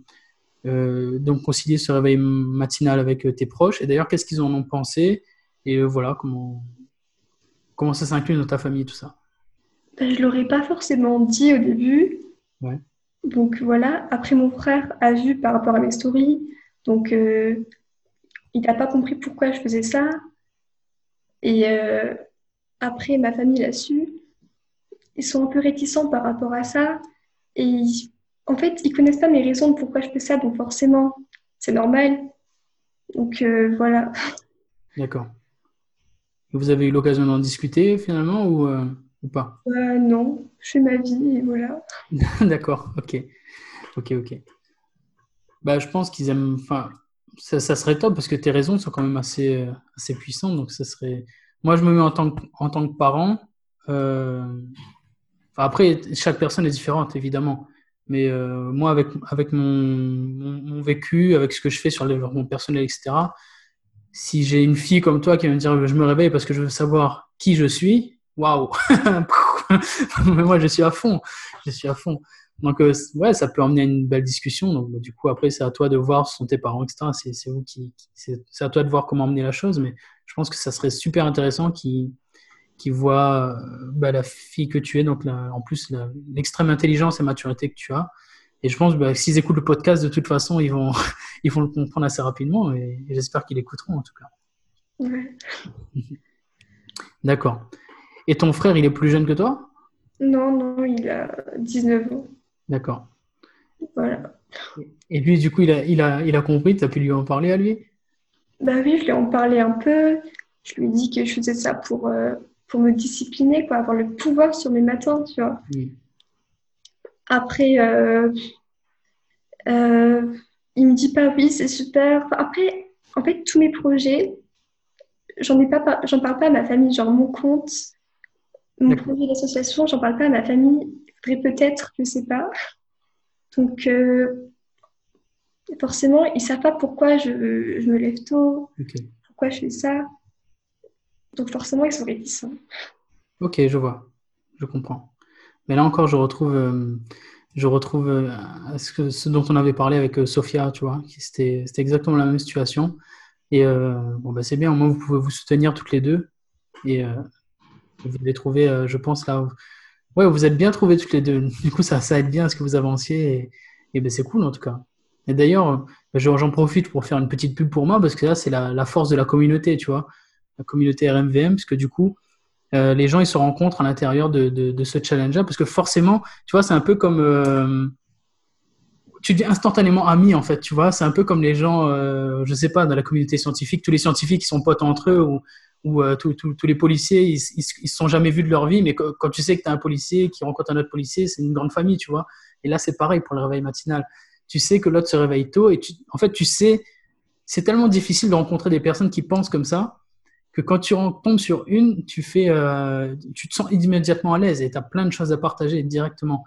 [0.64, 3.82] donc concilier ce réveil matinal avec tes proches?
[3.82, 5.24] Et d'ailleurs, qu'est-ce qu'ils en ont pensé?
[5.66, 6.62] Et voilà, comment,
[7.76, 9.16] comment ça s'inclut dans ta famille, tout ça?
[9.98, 12.20] Ben, Je l'aurais pas forcément dit au début.
[12.62, 12.80] Ouais.
[13.24, 16.40] Donc voilà, après mon frère a vu par rapport à mes stories,
[16.86, 17.66] donc euh,
[18.58, 20.10] il n'a pas compris pourquoi je faisais ça.
[21.44, 22.16] Et euh,
[22.80, 24.10] après ma famille l'a su.
[25.16, 27.00] ils sont un peu réticents par rapport à ça.
[27.56, 27.84] Et
[28.48, 31.16] en fait, ils connaissent pas mes raisons de pourquoi je fais ça, donc forcément,
[31.60, 32.20] c'est normal.
[33.14, 34.12] Donc euh, voilà.
[34.98, 35.28] D'accord.
[36.54, 38.86] Vous avez eu l'occasion d'en discuter finalement ou, euh,
[39.22, 39.62] ou pas?
[39.68, 41.86] Non, je fais ma vie et voilà.
[42.42, 43.24] D'accord, ok.
[43.98, 44.42] Ok, ok.
[45.62, 46.56] Bah, je pense qu'ils aiment.
[46.60, 46.90] Enfin,
[47.38, 50.56] ça, serait top parce que tes raisons sont quand même assez, euh, assez puissantes.
[50.56, 51.26] Donc, ça serait.
[51.64, 53.40] Moi, je me mets en tant que, en tant que parent.
[53.90, 54.44] Euh...
[55.52, 57.68] Enfin, après, chaque personne est différente, évidemment.
[58.08, 62.14] Mais euh, moi, avec, avec mon, mon, vécu, avec ce que je fais sur le
[62.14, 63.12] développement personnel, etc.,
[64.14, 66.54] si j'ai une fille comme toi qui va me dire je me réveille parce que
[66.54, 68.70] je veux savoir qui je suis, waouh
[70.26, 71.20] Moi, je suis à fond.
[71.66, 72.20] Je suis à fond.
[72.60, 74.74] Donc, euh, ouais, ça peut emmener à une belle discussion.
[74.74, 77.12] Donc, du coup, après, c'est à toi de voir, ce sont tes parents, etc.
[77.12, 79.80] C'est vous qui, c'est à toi de voir comment emmener la chose.
[79.80, 79.94] Mais
[80.26, 82.12] je pense que ça serait super intéressant qu'ils
[82.78, 85.92] qui voient euh, bah, la fille que tu es, donc la, en plus
[86.34, 88.12] l'extrême intelligence et maturité que tu as.
[88.64, 90.92] Et je pense que bah, s'ils écoutent le podcast, de toute façon, ils vont,
[91.44, 92.74] ils vont le comprendre assez rapidement.
[92.74, 94.26] Et, et j'espère qu'ils l'écouteront en tout cas.
[95.00, 95.36] Ouais.
[97.24, 97.70] D'accord.
[98.28, 99.70] Et ton frère, il est plus jeune que toi?
[100.20, 102.28] Non, non, il a 19 ans.
[102.70, 103.08] D'accord.
[103.96, 104.34] Voilà.
[105.10, 107.12] Et lui, du coup, il a, il a, il a compris, tu as pu lui
[107.12, 107.86] en parler à lui?
[108.60, 110.20] Bah oui, je lui ai en parlé un peu.
[110.64, 112.34] Je lui ai dit que je faisais ça pour, euh,
[112.68, 115.62] pour me discipliner, quoi, avoir le pouvoir sur mes matins, tu vois.
[115.74, 115.94] Oui.
[117.30, 118.32] Après, euh,
[119.68, 120.34] euh,
[120.76, 122.26] il me dit pas oui, c'est super.
[122.26, 124.34] Enfin, après, en fait, tous mes projets,
[125.38, 126.94] j'en ai pas, j'en parle pas à ma famille.
[126.94, 127.72] Genre mon compte,
[128.80, 130.88] mon projet d'association, j'en parle pas à ma famille.
[131.36, 132.50] Peut-être, je sais pas.
[133.58, 134.50] Donc, euh,
[135.80, 139.10] forcément, ils savent pas pourquoi je, je me lève tôt, okay.
[139.26, 140.06] pourquoi je fais ça.
[141.36, 142.54] Donc, forcément, ils sont réticents.
[143.40, 144.10] Ok, je vois,
[144.58, 145.14] je comprends.
[145.68, 146.96] Mais là encore, je retrouve, euh,
[147.56, 152.26] je retrouve euh, ce, dont on avait parlé avec Sophia, tu vois, c'était exactement la
[152.26, 152.98] même situation.
[153.52, 156.30] Et bon, bah, c'est bien, au moins vous pouvez vous soutenir toutes les deux.
[156.84, 157.04] Et
[158.04, 159.48] vous allez trouver, je pense, là.
[160.18, 161.42] Ouais, vous êtes bien trouvés toutes les deux.
[161.64, 163.52] Du coup, ça, ça aide bien à ce que vous avanciez.
[163.94, 164.80] Et, ben, c'est cool en tout cas.
[165.28, 168.50] Et d'ailleurs, j'en profite pour faire une petite pub pour moi parce que là, c'est
[168.50, 170.08] la, force de la communauté, tu vois,
[170.58, 172.16] la communauté RMVM, parce que du coup,
[172.74, 176.22] euh, les gens ils se rencontrent à l'intérieur de, de, ce challenge-là, parce que forcément,
[176.46, 177.88] tu vois, c'est un peu comme euh,
[179.22, 182.44] tu dis instantanément ami en fait, tu vois, c'est un peu comme les gens, euh,
[182.46, 185.22] je sais pas, dans la communauté scientifique, tous les scientifiques qui sont potes entre eux
[185.22, 185.42] ou,
[186.02, 189.30] euh, tous les policiers, ils, ils, se sont jamais vus de leur vie, mais quand,
[189.30, 191.72] tu sais que tu as un policier qui rencontre un autre policier, c'est une grande
[191.72, 192.26] famille, tu vois.
[192.64, 194.06] Et là, c'est pareil pour le réveil matinal.
[194.48, 196.84] Tu sais que l'autre se réveille tôt et tu, en fait, tu sais,
[197.46, 199.98] c'est tellement difficile de rencontrer des personnes qui pensent comme ça
[200.54, 204.62] que quand tu tombes sur une, tu fais, euh, tu te sens immédiatement à l'aise
[204.62, 206.44] et tu as plein de choses à partager directement.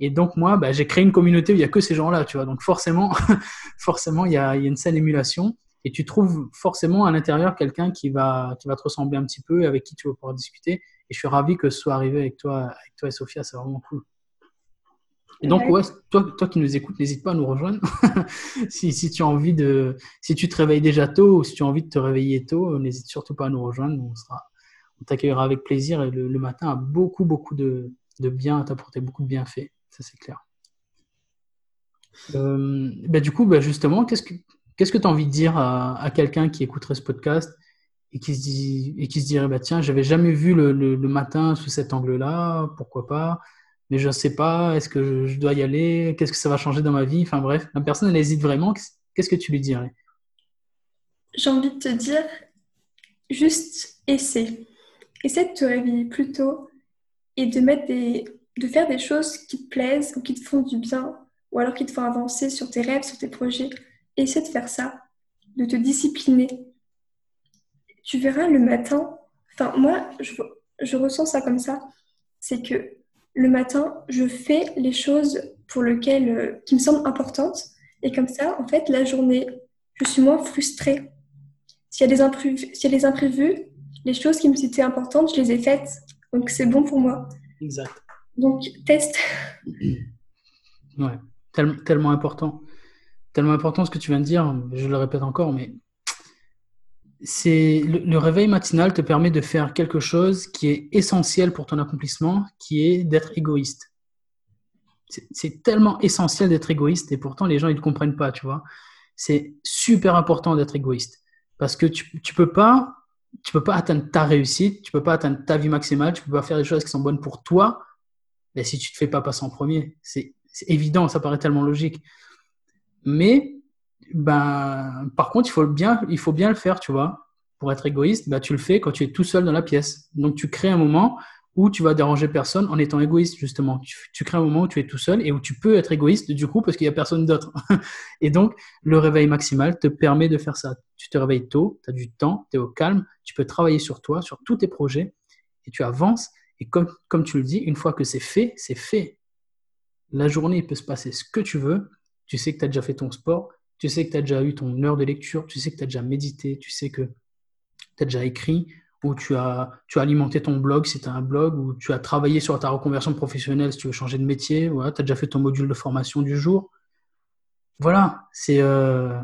[0.00, 2.24] Et donc moi, bah, j'ai créé une communauté où il y a que ces gens-là,
[2.24, 2.44] tu vois.
[2.44, 3.14] Donc forcément,
[3.78, 7.54] forcément, il y, a, y a une saine émulation et tu trouves forcément à l'intérieur
[7.56, 10.34] quelqu'un qui va, qui va te ressembler un petit peu, avec qui tu vas pouvoir
[10.34, 10.74] discuter.
[10.74, 13.56] Et je suis ravi que ce soit arrivé avec toi, avec toi et Sophia, c'est
[13.56, 14.02] vraiment cool.
[15.44, 17.80] Et donc, ouais, toi, toi qui nous écoutes, n'hésite pas à nous rejoindre.
[18.68, 21.64] si, si, tu as envie de, si tu te réveilles déjà tôt ou si tu
[21.64, 24.00] as envie de te réveiller tôt, n'hésite surtout pas à nous rejoindre.
[24.00, 24.40] On sera,
[25.00, 28.64] on t'accueillera avec plaisir et le, le, matin a beaucoup, beaucoup de, de bien à
[28.64, 29.68] t'apporter, beaucoup de bienfaits.
[29.90, 30.38] Ça, c'est clair.
[32.34, 34.34] Euh, bah, du coup, bah, justement, qu'est-ce que
[34.82, 37.56] qu'est-ce que tu as envie de dire à, quelqu'un qui écouterait ce podcast
[38.12, 40.96] et qui se, dit, et qui se dirait bah, Tiens, j'avais jamais vu le, le,
[40.96, 43.40] le matin sous cet angle-là, pourquoi pas
[43.90, 46.56] mais je ne sais pas, est-ce que je dois y aller Qu'est-ce que ça va
[46.56, 48.72] changer dans ma vie Enfin bref, la personne, elle hésite vraiment.
[49.14, 49.94] Qu'est-ce que tu lui dirais?
[51.34, 52.24] J'ai envie de te dire,
[53.28, 54.66] juste essaie.
[55.22, 56.70] Essaie de te réveiller plus tôt
[57.36, 58.24] et de, mettre des,
[58.56, 61.14] de faire des choses qui te plaisent ou qui te font du bien
[61.50, 63.68] ou alors qui te font avancer sur tes rêves, sur tes projets.
[64.16, 65.00] Essaie de faire ça,
[65.56, 66.48] de te discipliner.
[68.04, 69.16] Tu verras le matin,
[69.54, 70.34] enfin moi, je,
[70.80, 71.80] je ressens ça comme ça,
[72.40, 72.96] c'est que
[73.34, 77.64] le matin, je fais les choses pour lesquelles, euh, qui me semblent importantes.
[78.02, 79.46] Et comme ça, en fait, la journée,
[79.94, 81.10] je suis moins frustrée.
[81.88, 83.56] S'il y, a des imprévus, s'il y a des imprévus,
[84.04, 85.88] les choses qui me étaient importantes, je les ai faites.
[86.32, 87.28] Donc, c'est bon pour moi.
[87.60, 87.92] Exact.
[88.36, 89.16] Donc, teste.
[90.98, 91.18] Ouais,
[91.84, 92.61] tellement important.
[93.32, 94.54] Tellement important ce que tu viens de dire.
[94.72, 95.74] Je le répète encore, mais
[97.22, 101.78] c'est le, réveil matinal te permet de faire quelque chose qui est essentiel pour ton
[101.78, 103.92] accomplissement, qui est d'être égoïste.
[105.30, 108.62] C'est tellement essentiel d'être égoïste et pourtant les gens ils ne comprennent pas, tu vois.
[109.14, 111.22] C'est super important d'être égoïste
[111.58, 112.96] parce que tu, tu peux pas
[113.44, 116.32] tu peux pas atteindre ta réussite, tu peux pas atteindre ta vie maximale, tu peux
[116.32, 117.78] pas faire des choses qui sont bonnes pour toi
[118.54, 120.34] ben, si tu te fais pas passer en premier, c'est
[120.66, 122.02] évident, ça paraît tellement logique.
[123.04, 123.56] Mais
[124.14, 127.28] ben, par contre, il faut bien, il faut bien le faire, tu vois.
[127.58, 130.08] Pour être égoïste, ben, tu le fais quand tu es tout seul dans la pièce.
[130.14, 131.18] Donc, tu crées un moment
[131.54, 133.78] où tu vas déranger personne en étant égoïste, justement.
[134.12, 136.30] Tu, crées un moment où tu es tout seul et où tu peux être égoïste,
[136.32, 137.52] du coup, parce qu'il n'y a personne d'autre.
[138.20, 140.76] et donc, le réveil maximal te permet de faire ça.
[140.96, 143.78] Tu te réveilles tôt, tu as du temps, tu es au calme, tu peux travailler
[143.78, 145.14] sur toi, sur tous tes projets,
[145.66, 146.30] et tu avances.
[146.58, 149.18] Et comme, comme tu le dis, une fois que c'est fait, c'est fait.
[150.10, 151.90] La journée, peut se passer ce que tu veux.
[152.32, 154.42] Tu sais que tu as déjà fait ton sport, tu sais que tu as déjà
[154.42, 157.02] eu ton heure de lecture, tu sais que tu as déjà médité, tu sais que
[157.02, 158.68] tu as déjà écrit,
[159.04, 162.40] ou tu as, alimenté ton blog si tu as un blog, ou tu as travaillé
[162.40, 165.26] sur ta reconversion professionnelle si tu veux changer de métier, voilà, tu as déjà fait
[165.26, 166.70] ton module de formation du jour.
[167.80, 169.20] Voilà, c'est euh,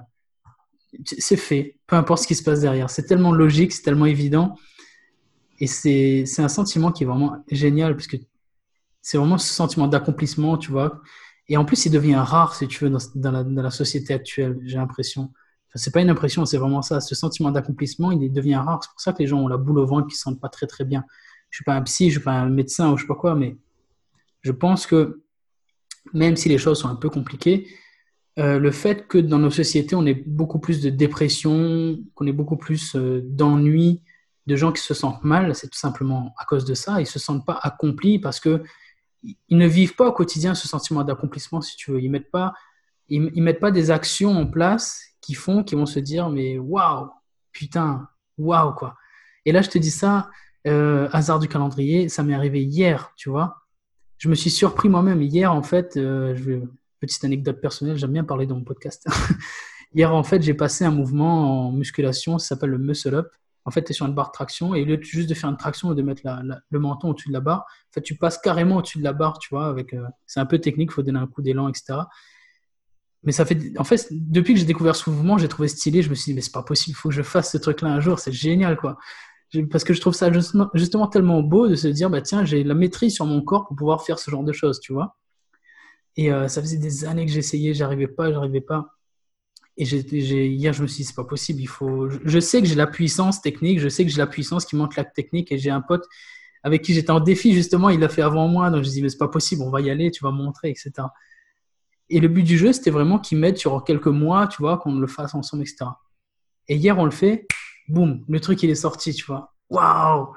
[1.02, 2.90] c'est fait, peu importe ce qui se passe derrière.
[2.90, 4.54] C'est tellement logique, c'est tellement évident.
[5.60, 8.18] Et c'est un sentiment qui est vraiment génial, parce que
[9.00, 11.00] c'est vraiment ce sentiment d'accomplissement, tu vois.
[11.48, 15.22] Et en plus, il devient rare, si tu veux, dans, la, société actuelle, j'ai l'impression.
[15.22, 17.00] Enfin, c'est pas une impression, c'est vraiment ça.
[17.00, 18.80] Ce sentiment d'accomplissement, il devient rare.
[18.82, 20.50] C'est pour ça que les gens ont la boule au ventre, qui se sentent pas
[20.50, 21.04] très très bien.
[21.50, 23.34] Je suis pas un psy, je suis pas un médecin ou je sais pas quoi,
[23.34, 23.56] mais
[24.42, 25.22] je pense que
[26.12, 27.66] même si les choses sont un peu compliquées,
[28.38, 32.32] euh, le fait que dans nos sociétés, on ait beaucoup plus de dépression, qu'on ait
[32.32, 34.02] beaucoup plus euh, d'ennui,
[34.46, 37.00] de gens qui se sentent mal, c'est tout simplement à cause de ça.
[37.00, 38.62] Ils se sentent pas accomplis parce que
[39.22, 42.00] ils ne vivent pas au quotidien ce sentiment d'accomplissement, si tu veux.
[42.00, 42.54] Ils mettent pas,
[43.08, 47.10] ils, mettent pas des actions en place qui font, qui vont se dire, mais waouh,
[47.52, 48.96] putain, waouh, quoi.
[49.44, 50.30] Et là, je te dis ça,
[50.66, 53.56] euh, hasard du calendrier, ça m'est arrivé hier, tu vois.
[54.18, 55.22] Je me suis surpris moi-même.
[55.22, 56.60] Hier, en fait, euh, je
[57.00, 59.06] petite anecdote personnelle, j'aime bien parler dans mon podcast.
[59.94, 63.28] hier, en fait, j'ai passé un mouvement en musculation, ça s'appelle le muscle up.
[63.68, 65.50] En fait, tu es sur une barre de traction et au lieu juste de faire
[65.50, 66.22] une traction ou de mettre
[66.70, 69.38] le menton au-dessus de la barre, en fait, tu passes carrément au-dessus de la barre,
[69.38, 69.66] tu vois.
[69.66, 71.98] Avec, euh, c'est un peu technique, faut donner un coup d'élan, etc.
[73.24, 76.00] Mais ça fait, en fait, depuis que j'ai découvert ce mouvement, j'ai trouvé stylé.
[76.00, 77.90] Je me suis dit, mais c'est pas possible, il faut que je fasse ce truc-là
[77.90, 78.96] un jour, c'est génial, quoi.
[79.70, 82.74] Parce que je trouve ça justement, tellement beau de se dire, bah tiens, j'ai la
[82.74, 85.18] maîtrise sur mon corps pour pouvoir faire ce genre de choses, tu vois.
[86.16, 88.97] Et euh, ça faisait des années que j'essayais, j'arrivais pas, j'arrivais pas.
[89.78, 91.60] Et hier, je me suis dit, c'est pas possible.
[91.60, 92.08] Il faut.
[92.10, 94.96] Je sais que j'ai la puissance technique, je sais que j'ai la puissance qui monte
[94.96, 95.52] la technique.
[95.52, 96.04] Et j'ai un pote
[96.64, 98.70] avec qui j'étais en défi, justement, il l'a fait avant moi.
[98.70, 100.70] Donc je me dit, mais c'est pas possible, on va y aller, tu vas montrer,
[100.70, 100.92] etc.
[102.10, 104.94] Et le but du jeu, c'était vraiment qu'il m'aide sur quelques mois, tu vois, qu'on
[104.98, 105.90] le fasse ensemble, etc.
[106.66, 107.46] Et hier, on le fait,
[107.88, 109.54] boum, le truc, il est sorti, tu vois.
[109.70, 110.32] Waouh!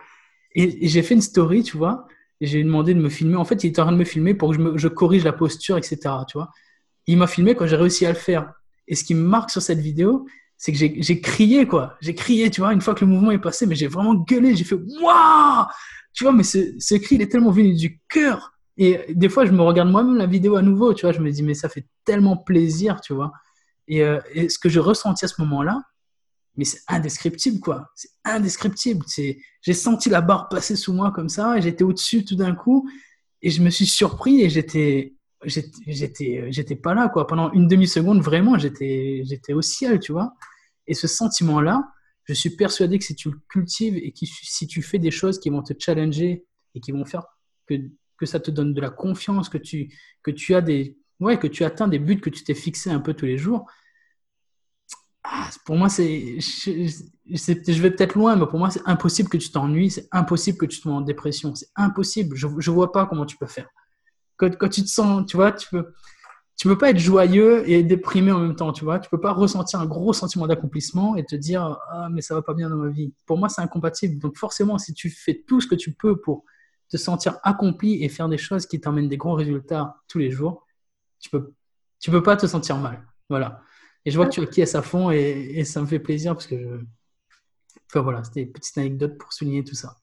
[0.53, 2.05] Et, j'ai fait une story, tu vois,
[2.41, 3.37] j'ai demandé de me filmer.
[3.37, 5.33] En fait, il était en train de me filmer pour que je, je corrige la
[5.33, 5.97] posture, etc.
[6.27, 6.49] Tu vois.
[7.07, 8.53] Il m'a filmé quand j'ai réussi à le faire.
[8.91, 10.27] Et ce qui me marque sur cette vidéo,
[10.57, 11.95] c'est que j'ai crié, quoi.
[12.01, 14.55] J'ai crié, tu vois, une fois que le mouvement est passé, mais j'ai vraiment gueulé.
[14.55, 15.65] J'ai fait Waouh
[16.13, 18.51] Tu vois, mais ce, cri, il est tellement venu du cœur.
[18.77, 21.13] Et des fois, je me regarde moi-même la vidéo à nouveau, tu vois.
[21.13, 23.31] Je me dis, mais ça fait tellement plaisir, tu vois.
[23.87, 25.81] Et, euh, ce que je ressentis à ce moment-là,
[26.57, 27.89] mais c'est indescriptible, quoi.
[27.95, 29.05] C'est indescriptible.
[29.61, 32.89] J'ai senti la barre passer sous moi comme ça, et j'étais au-dessus tout d'un coup,
[33.41, 37.27] et je me suis surpris, et j'étais j'étais j'étais pas là quoi.
[37.27, 40.33] Pendant une demi seconde vraiment j'étais j'étais au ciel tu vois.
[40.87, 41.83] Et ce sentiment là
[42.25, 45.39] je suis persuadé que si tu le cultives et que si tu fais des choses
[45.39, 47.25] qui vont te challenger et qui vont faire
[47.67, 47.75] que
[48.17, 49.91] que ça te donne de la confiance que tu
[50.23, 52.99] que tu as des ouais que tu atteins des buts que tu t'es fixé un
[52.99, 53.65] peu tous les jours
[55.23, 56.87] ah, pour moi c'est je,
[57.25, 60.65] je, vais peut-être loin mais pour moi c'est impossible que tu t'ennuies c'est impossible que
[60.65, 62.35] tu te en dépression c'est impossible.
[62.35, 63.69] Je je vois pas comment tu peux faire
[64.49, 65.93] quand, tu te sens, tu vois, tu peux,
[66.57, 68.99] tu peux pas être joyeux et déprimé en même temps, tu vois.
[68.99, 72.41] Tu peux pas ressentir un gros sentiment d'accomplissement et te dire ah mais ça va
[72.41, 73.13] pas bien dans ma vie.
[73.25, 74.19] Pour moi, c'est incompatible.
[74.19, 76.43] Donc forcément, si tu fais tout ce que tu peux pour
[76.89, 80.65] te sentir accompli et faire des choses qui t'emmènent des gros résultats tous les jours,
[81.19, 81.53] tu peux,
[81.99, 83.01] tu peux pas te sentir mal.
[83.29, 83.61] Voilà.
[84.05, 86.47] Et je vois que tu acquiesces à fond et, et ça me fait plaisir parce
[86.47, 86.85] que je...
[87.89, 89.97] Enfin voilà, c'était une petite anecdote pour souligner tout ça.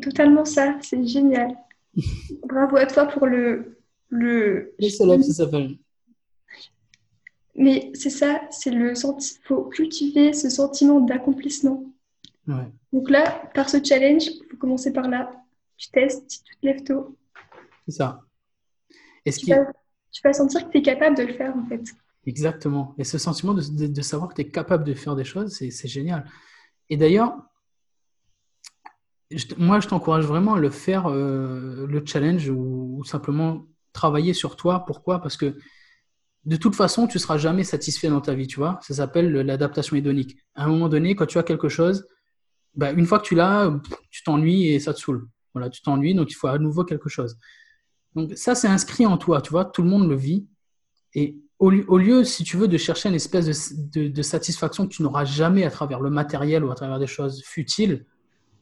[0.00, 1.56] Totalement ça, c'est génial.
[2.46, 3.81] Bravo à toi pour le,
[4.12, 4.74] le...
[4.78, 5.78] Les ça s'appelle.
[7.54, 9.38] Mais c'est ça, c'est le senti...
[9.44, 11.84] faut cultiver ce sentiment d'accomplissement.
[12.92, 15.30] Donc là, par ce challenge, il faut commencer par là.
[15.76, 17.16] Tu testes, tu te lèves tôt.
[17.86, 18.20] C'est ça.
[19.24, 19.66] est tu, vas,
[20.10, 21.82] tu, vas, sentir que tu es capable de le faire en fait.
[22.26, 22.94] Exactement.
[22.98, 25.88] Et ce sentiment de, de savoir que tu es capable de faire des choses, c'est
[25.88, 26.28] génial.
[26.90, 27.36] Et d'ailleurs,
[29.56, 34.84] moi, je t'encourage vraiment à le faire, euh, le challenge, ou, simplement travailler sur toi.
[34.86, 35.20] Pourquoi?
[35.20, 35.56] Parce que
[36.44, 38.78] de toute façon, tu seras jamais satisfait dans ta vie, tu vois.
[38.82, 40.36] Ça s'appelle l'adaptation hédonique.
[40.54, 42.06] À un moment donné, quand tu as quelque chose,
[42.74, 43.72] bah, une fois que tu l'as,
[44.10, 45.28] tu t'ennuies et ça te saoule.
[45.54, 47.36] Voilà, tu t'ennuies, donc il faut à nouveau quelque chose.
[48.16, 50.46] Donc ça, c'est inscrit en toi, tu vois, tout le monde le vit.
[51.14, 55.24] Et au, lieu, si tu veux, de chercher une espèce de, satisfaction que tu n'auras
[55.24, 58.04] jamais à travers le matériel ou à travers des choses futiles,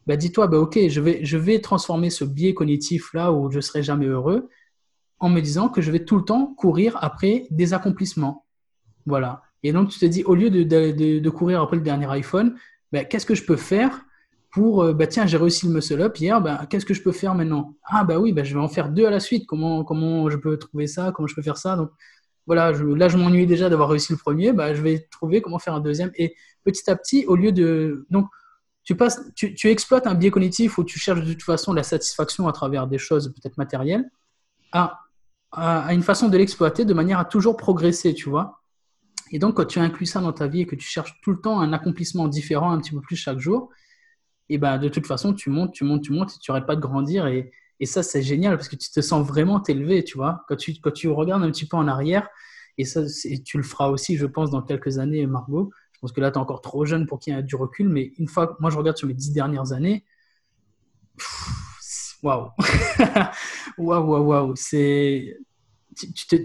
[0.07, 3.61] bah dis-toi, bah ok, je vais, je vais transformer ce biais cognitif là où je
[3.61, 4.51] serai jamais heureux
[5.21, 8.47] en me disant que je vais tout le temps courir après des accomplissements.
[9.07, 9.43] Voilà.
[9.63, 12.57] Et donc tu te dis, au lieu de, de courir après le dernier iPhone,
[12.93, 14.05] bah, qu'est-ce que je peux faire
[14.51, 17.13] pour, euh, bah, tiens, j'ai réussi le muscle up hier, bah, qu'est-ce que je peux
[17.13, 17.77] faire maintenant?
[17.85, 19.47] Ah, bah oui, bah, je vais en faire deux à la suite.
[19.47, 21.13] Comment, comment je peux trouver ça?
[21.15, 21.77] Comment je peux faire ça?
[21.77, 21.91] Donc,
[22.47, 25.75] voilà, là, je m'ennuie déjà d'avoir réussi le premier, bah, je vais trouver comment faire
[25.75, 26.11] un deuxième.
[26.17, 28.07] Et petit à petit, au lieu de.
[28.11, 28.27] Donc,
[28.83, 31.85] tu, passes, tu, tu exploites un biais cognitif où tu cherches de toute façon la
[31.85, 34.11] satisfaction à travers des choses peut-être matérielles,
[35.53, 38.63] à, une façon de l'exploiter de manière à toujours progresser, tu vois.
[39.33, 41.41] Et donc, quand tu inclus ça dans ta vie et que tu cherches tout le
[41.41, 43.71] temps un accomplissement différent un petit peu plus chaque jour,
[44.49, 46.81] et ben de toute façon, tu montes, tu montes, tu montes, tu n'arrêtes pas de
[46.81, 47.27] grandir.
[47.29, 50.45] Et, et ça, c'est génial parce que tu te sens vraiment t'élever, tu vois.
[50.49, 52.29] Quand tu, quand tu regardes un petit peu en arrière,
[52.79, 53.03] et ça,
[53.45, 55.71] tu le feras aussi, je pense, dans quelques années, Margot.
[55.93, 57.89] Je pense que là, tu es encore trop jeune pour qu'il y ait du recul,
[57.89, 60.05] mais une fois, moi, je regarde sur mes dix dernières années,
[62.23, 62.53] waouh,
[63.79, 65.39] waouh, waouh, c'est,
[65.97, 66.37] tu, tu, te,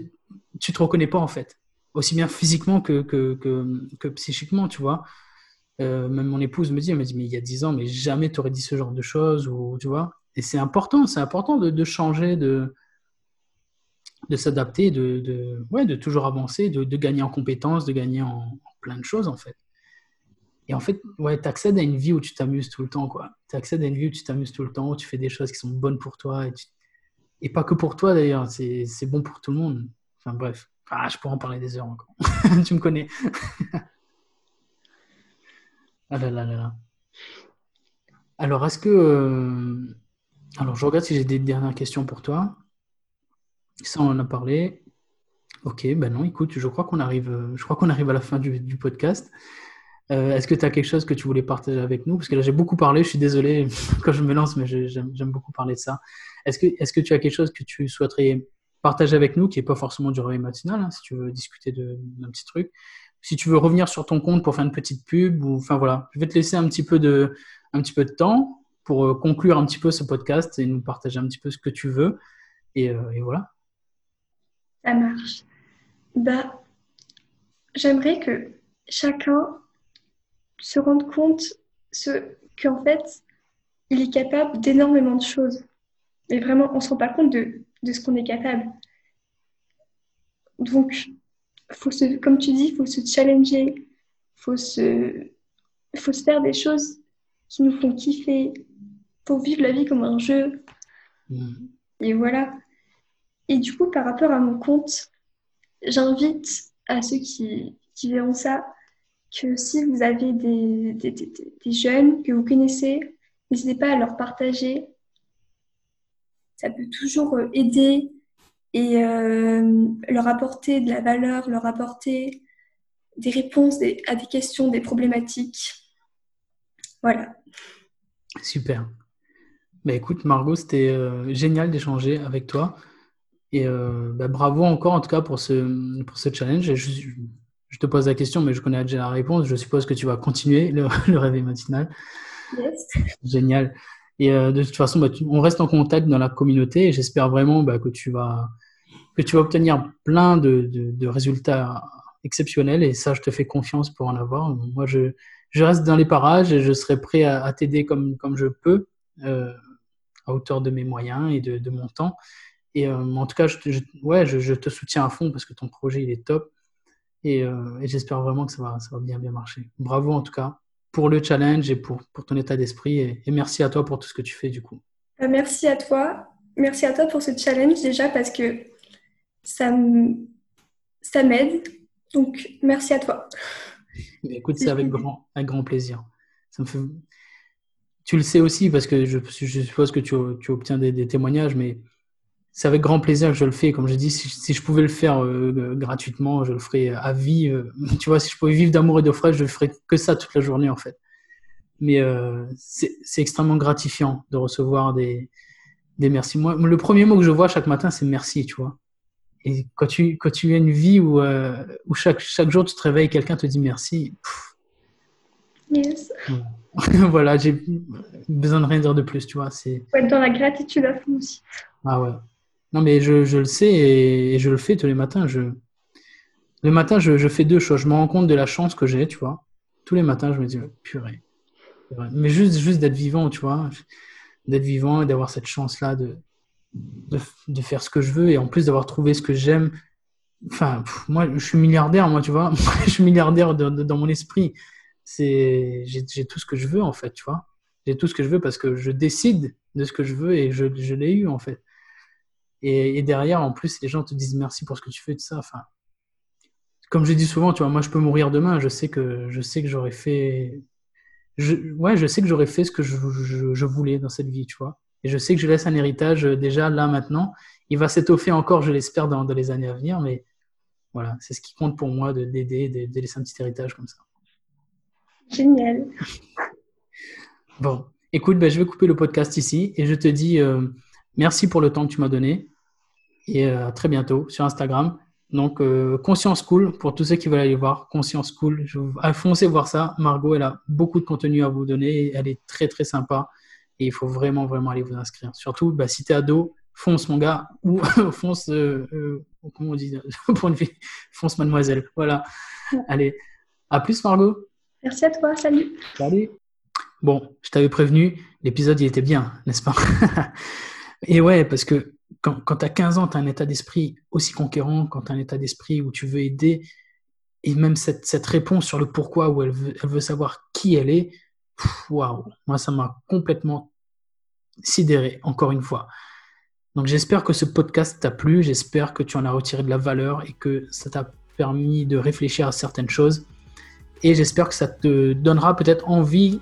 [0.58, 1.58] tu te reconnais pas en fait,
[1.94, 5.04] aussi bien physiquement que, que, que, que psychiquement, tu vois.
[5.80, 7.72] Euh, même mon épouse me dit, elle me dit, mais il y a 10 ans,
[7.72, 10.12] mais jamais tu aurais dit ce genre de choses, ou tu vois.
[10.34, 12.74] Et c'est important, c'est important de, de, changer, de,
[14.28, 18.22] de s'adapter, de, de, ouais, de toujours avancer, de, de, gagner en compétences, de gagner
[18.22, 19.56] en, plein de choses, en fait.
[20.68, 23.08] Et en fait, ouais, tu accèdes à une vie où tu t'amuses tout le temps,
[23.08, 23.30] quoi.
[23.48, 25.28] Tu accèdes à une vie où tu t'amuses tout le temps, où tu fais des
[25.28, 26.46] choses qui sont bonnes pour toi,
[27.40, 29.88] et, pas que pour toi d'ailleurs, c'est bon pour tout le monde.
[30.18, 32.14] Enfin bref, ah, je pourrais en parler des heures encore.
[32.64, 33.08] tu me connais.
[36.08, 36.72] Ah.
[38.38, 38.88] Alors, est-ce que.
[38.88, 39.96] Euh,
[40.56, 42.56] alors, je regarde si j'ai des dernières questions pour toi.
[43.82, 44.84] Ça, on en a parlé.
[45.64, 48.38] Ok, ben non, écoute, je crois qu'on arrive, je crois qu'on arrive à la fin
[48.38, 49.32] du, podcast.
[50.12, 52.16] Euh, est-ce que tu as quelque chose que tu voulais partager avec nous?
[52.16, 53.66] Parce que là, j'ai beaucoup parlé, je suis désolé
[54.02, 56.00] quand je me lance, mais j'aime beaucoup parler de ça.
[56.44, 58.46] Est-ce que, tu as quelque chose que tu souhaiterais
[58.82, 61.72] partager avec nous, qui n'est pas forcément du réveil matinal, hein, si tu veux discuter
[61.72, 62.70] d'un petit truc?
[63.20, 66.08] Si tu veux revenir sur ton compte pour faire une petite pub, ou enfin voilà,
[66.12, 67.34] je vais te laisser un petit peu de,
[67.72, 70.80] un petit peu de temps pour euh, conclure un petit peu ce podcast et nous
[70.80, 72.20] partager un petit peu ce que tu veux.
[72.76, 73.50] Et, euh, voilà.
[74.84, 75.42] Ça marche.
[76.14, 76.62] Bah,
[77.74, 78.52] j'aimerais que
[78.88, 79.58] chacun
[80.58, 81.42] se rende compte
[82.60, 83.22] qu'en fait,
[83.90, 85.64] il est capable d'énormément de choses.
[86.28, 88.66] Et vraiment, on ne se rend pas compte de, de ce qu'on est capable.
[90.58, 91.08] Donc,
[91.72, 93.86] faut se, comme tu dis, il faut se challenger, il
[94.34, 95.28] faut se,
[95.96, 97.00] faut se faire des choses
[97.48, 98.52] qui nous font kiffer,
[99.24, 100.64] pour vivre la vie comme un jeu.
[101.28, 101.66] Mm.
[102.00, 102.54] Et voilà.
[103.48, 105.10] Et du coup, par rapport à mon compte,
[105.82, 106.46] j'invite
[106.88, 108.64] à ceux qui, qui, verront ça
[109.38, 110.96] que si vous avez des,
[111.66, 113.16] jeunes que vous connaissez,
[113.50, 114.86] n'hésitez pas à leur partager.
[116.56, 118.10] Ça peut toujours aider
[118.72, 122.42] et euh, leur apporter de la valeur, leur apporter
[123.16, 123.76] des réponses
[124.06, 125.74] à des questions, des problématiques.
[127.02, 127.34] Voilà.
[128.42, 128.88] Super.
[129.84, 132.76] Bah, écoute, Margot, c'était euh, génial d'échanger avec toi.
[133.52, 136.72] Et euh, bah, bravo encore, en tout cas, pour ce, pour ce challenge.
[137.78, 139.46] Te pose la question, mais je connais déjà la réponse.
[139.46, 141.88] Je suppose que tu vas continuer le, le réveil matinal.
[142.56, 142.86] Yes.
[143.24, 143.74] Génial.
[144.18, 147.62] Et de toute façon, bah, on reste en contact dans la communauté et j'espère vraiment
[147.62, 148.48] bah, que tu vas
[149.16, 151.82] que tu vas obtenir plein de, de, résultats
[152.22, 154.54] exceptionnels et ça, je te fais confiance pour en avoir.
[154.74, 155.12] Moi, je,
[155.50, 158.86] je reste dans les parages et je serai prêt à, t'aider comme, comme je peux
[159.24, 159.52] euh,
[160.26, 162.16] à hauteur de mes moyens et de, de mon temps.
[162.74, 163.56] Et euh, en tout cas, je,
[164.02, 166.52] ouais, je, te soutiens à fond parce que ton projet, il est top.
[167.24, 169.68] Et, euh, et j'espère vraiment que ça va, ça va bien, bien marcher.
[169.78, 170.58] Bravo en tout cas
[170.92, 173.00] pour le challenge et pour, pour ton état d'esprit.
[173.00, 174.80] Et, et merci à toi pour tout ce que tu fais du coup.
[175.20, 176.26] Merci à toi.
[176.56, 178.56] Merci à toi pour ce challenge déjà parce que
[179.42, 179.70] ça
[181.22, 181.62] m'aide.
[182.14, 183.28] Donc, merci à toi.
[184.24, 186.02] Écoute, c'est avec grand, avec grand plaisir.
[186.50, 186.78] Ça me fait...
[188.04, 191.56] Tu le sais aussi parce que je, je suppose que tu, tu obtiens des, témoignages,
[191.56, 191.78] mais
[192.56, 193.70] c'est avec grand plaisir que je le fais.
[193.70, 197.48] Comme je dis, si, je pouvais le faire euh, gratuitement, je le ferais à vie.
[197.48, 199.98] Euh, tu vois, si je pouvais vivre d'amour et de fraîche, je ne ferais que
[199.98, 200.98] ça toute la journée en fait.
[201.80, 205.28] Mais euh, c'est extrêmement gratifiant de recevoir des,
[205.98, 206.38] des merci.
[206.38, 208.78] Moi, le premier mot que je vois chaque matin, c'est merci, tu vois.
[209.44, 212.74] Et quand tu, quand tu as une vie où, euh, où chaque, chaque jour tu
[212.74, 214.14] te réveilles, quelqu'un te dit merci.
[215.70, 216.10] Yes.
[217.10, 217.62] voilà, j'ai
[218.30, 219.50] besoin de rien dire de plus, tu vois.
[219.50, 219.84] C'est...
[219.90, 221.42] Faut être dans la gratitude à fond aussi.
[221.84, 222.12] Ah ouais.
[222.76, 225.26] Non, mais je, le sais et, je le fais tous les matins.
[225.26, 225.40] Je...
[226.62, 227.80] Le matin, je, fais deux choses.
[227.80, 229.46] Je me rends compte de la chance que j'ai, tu vois.
[229.86, 231.22] Tous les matins, je me dis, purée.
[232.12, 233.70] Mais juste, juste d'être vivant, tu vois.
[234.46, 236.18] D'être vivant et d'avoir cette chance-là de,
[236.74, 237.18] de,
[237.48, 239.72] de, faire ce que je veux et en plus d'avoir trouvé ce que j'aime.
[240.52, 242.52] Enfin, moi, je suis milliardaire, moi, tu vois.
[242.84, 244.52] je suis milliardaire dans mon esprit.
[245.02, 247.46] C'est, j'ai tout ce que je veux, en fait, tu vois.
[247.86, 250.34] J'ai tout ce que je veux parce que je décide de ce que je veux
[250.34, 251.62] et je l'ai eu, en fait.
[252.68, 255.24] Et, derrière, en plus, les gens te disent merci pour ce que tu fais, tout
[255.24, 255.38] ça.
[255.38, 255.60] Enfin,
[256.90, 258.58] comme je dis souvent, tu vois, moi, je peux mourir demain.
[258.58, 260.64] Je sais que, je sais que j'aurais fait,
[261.38, 262.96] je, ouais, je sais que j'aurais fait ce que je,
[263.54, 264.80] je, voulais dans cette vie, tu vois.
[265.04, 267.32] Et je sais que je laisse un héritage euh, déjà là maintenant.
[267.70, 270.00] Il va s'étoffer encore, je l'espère, dans, dans, les années à venir.
[270.00, 270.24] Mais
[270.92, 273.86] voilà, c'est ce qui compte pour moi d'aider, de, de, laisser un petit héritage comme
[273.86, 273.98] ça.
[275.30, 275.86] Génial.
[277.60, 280.66] Bon, écoute, ben, je vais couper le podcast ici et je te dis euh,
[281.16, 282.48] merci pour le temps que tu m'as donné
[283.26, 284.98] et euh, à très bientôt sur Instagram.
[285.30, 288.94] Donc, euh, Conscience Cool, pour tous ceux qui veulent aller voir, Conscience Cool, je vous
[289.12, 289.94] foncez voir ça.
[289.98, 293.28] Margot, elle a beaucoup de contenu à vous donner, elle est très très sympa
[293.78, 295.34] et il faut vraiment vraiment aller vous inscrire.
[295.34, 297.78] Surtout, bah, si tu es ado, fonce mon gars ou
[298.12, 299.98] fonce, comment on dit,
[300.36, 300.74] pour une fille,
[301.10, 301.88] fonce mademoiselle.
[301.96, 302.22] Voilà.
[302.88, 303.16] Allez,
[303.68, 304.36] à plus Margot.
[304.82, 305.76] Merci à toi, salut.
[305.96, 306.30] Salut.
[307.02, 309.74] Bon, je t'avais prévenu, l'épisode il était bien, n'est-ce pas?
[311.06, 314.32] Et ouais, parce que quand, tu as 15 ans, tu as un état d'esprit aussi
[314.32, 316.62] conquérant, quand tu as un état d'esprit où tu veux aider,
[317.42, 320.74] et même cette, cette réponse sur le pourquoi, où elle veut, elle veut savoir qui
[320.74, 321.12] elle est,
[321.90, 323.72] waouh, moi ça m'a complètement
[324.62, 325.88] sidéré, encore une fois.
[326.74, 329.78] Donc j'espère que ce podcast t'a plu, j'espère que tu en as retiré de la
[329.78, 333.26] valeur et que ça t'a permis de réfléchir à certaines choses.
[334.02, 336.40] Et j'espère que ça te donnera peut-être envie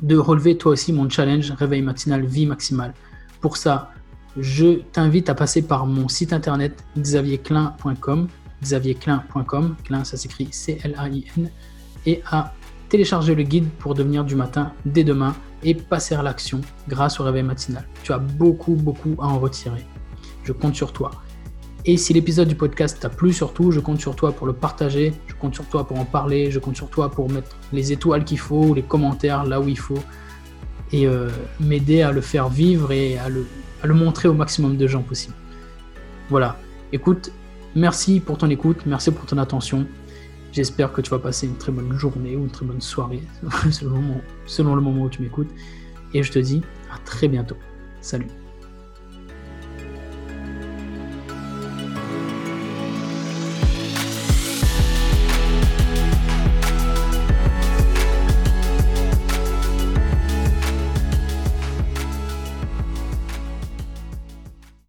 [0.00, 2.94] de relever toi aussi mon challenge réveil matinal vie maximale.
[3.40, 3.90] Pour ça,
[4.36, 8.28] je t'invite à passer par mon site internet xavierclin.com,
[8.62, 11.50] xavierclin.com, Clin ça s'écrit C-L-A-I-N,
[12.06, 12.54] et à
[12.88, 17.24] télécharger le guide pour devenir du matin dès demain et passer à l'action grâce au
[17.24, 17.86] réveil matinal.
[18.02, 19.86] Tu as beaucoup, beaucoup à en retirer.
[20.44, 21.10] Je compte sur toi.
[21.84, 25.12] Et si l'épisode du podcast t'a plu surtout, je compte sur toi pour le partager,
[25.26, 28.24] je compte sur toi pour en parler, je compte sur toi pour mettre les étoiles
[28.24, 29.98] qu'il faut, les commentaires là où il faut,
[30.92, 31.28] et euh,
[31.58, 33.46] m'aider à le faire vivre et à le,
[33.82, 35.34] à le montrer au maximum de gens possible.
[36.28, 36.56] Voilà,
[36.92, 37.32] écoute,
[37.74, 39.86] merci pour ton écoute, merci pour ton attention.
[40.52, 43.22] J'espère que tu vas passer une très bonne journée ou une très bonne soirée,
[43.70, 45.50] selon, selon le moment où tu m'écoutes.
[46.14, 46.62] Et je te dis
[46.94, 47.56] à très bientôt.
[48.00, 48.41] Salut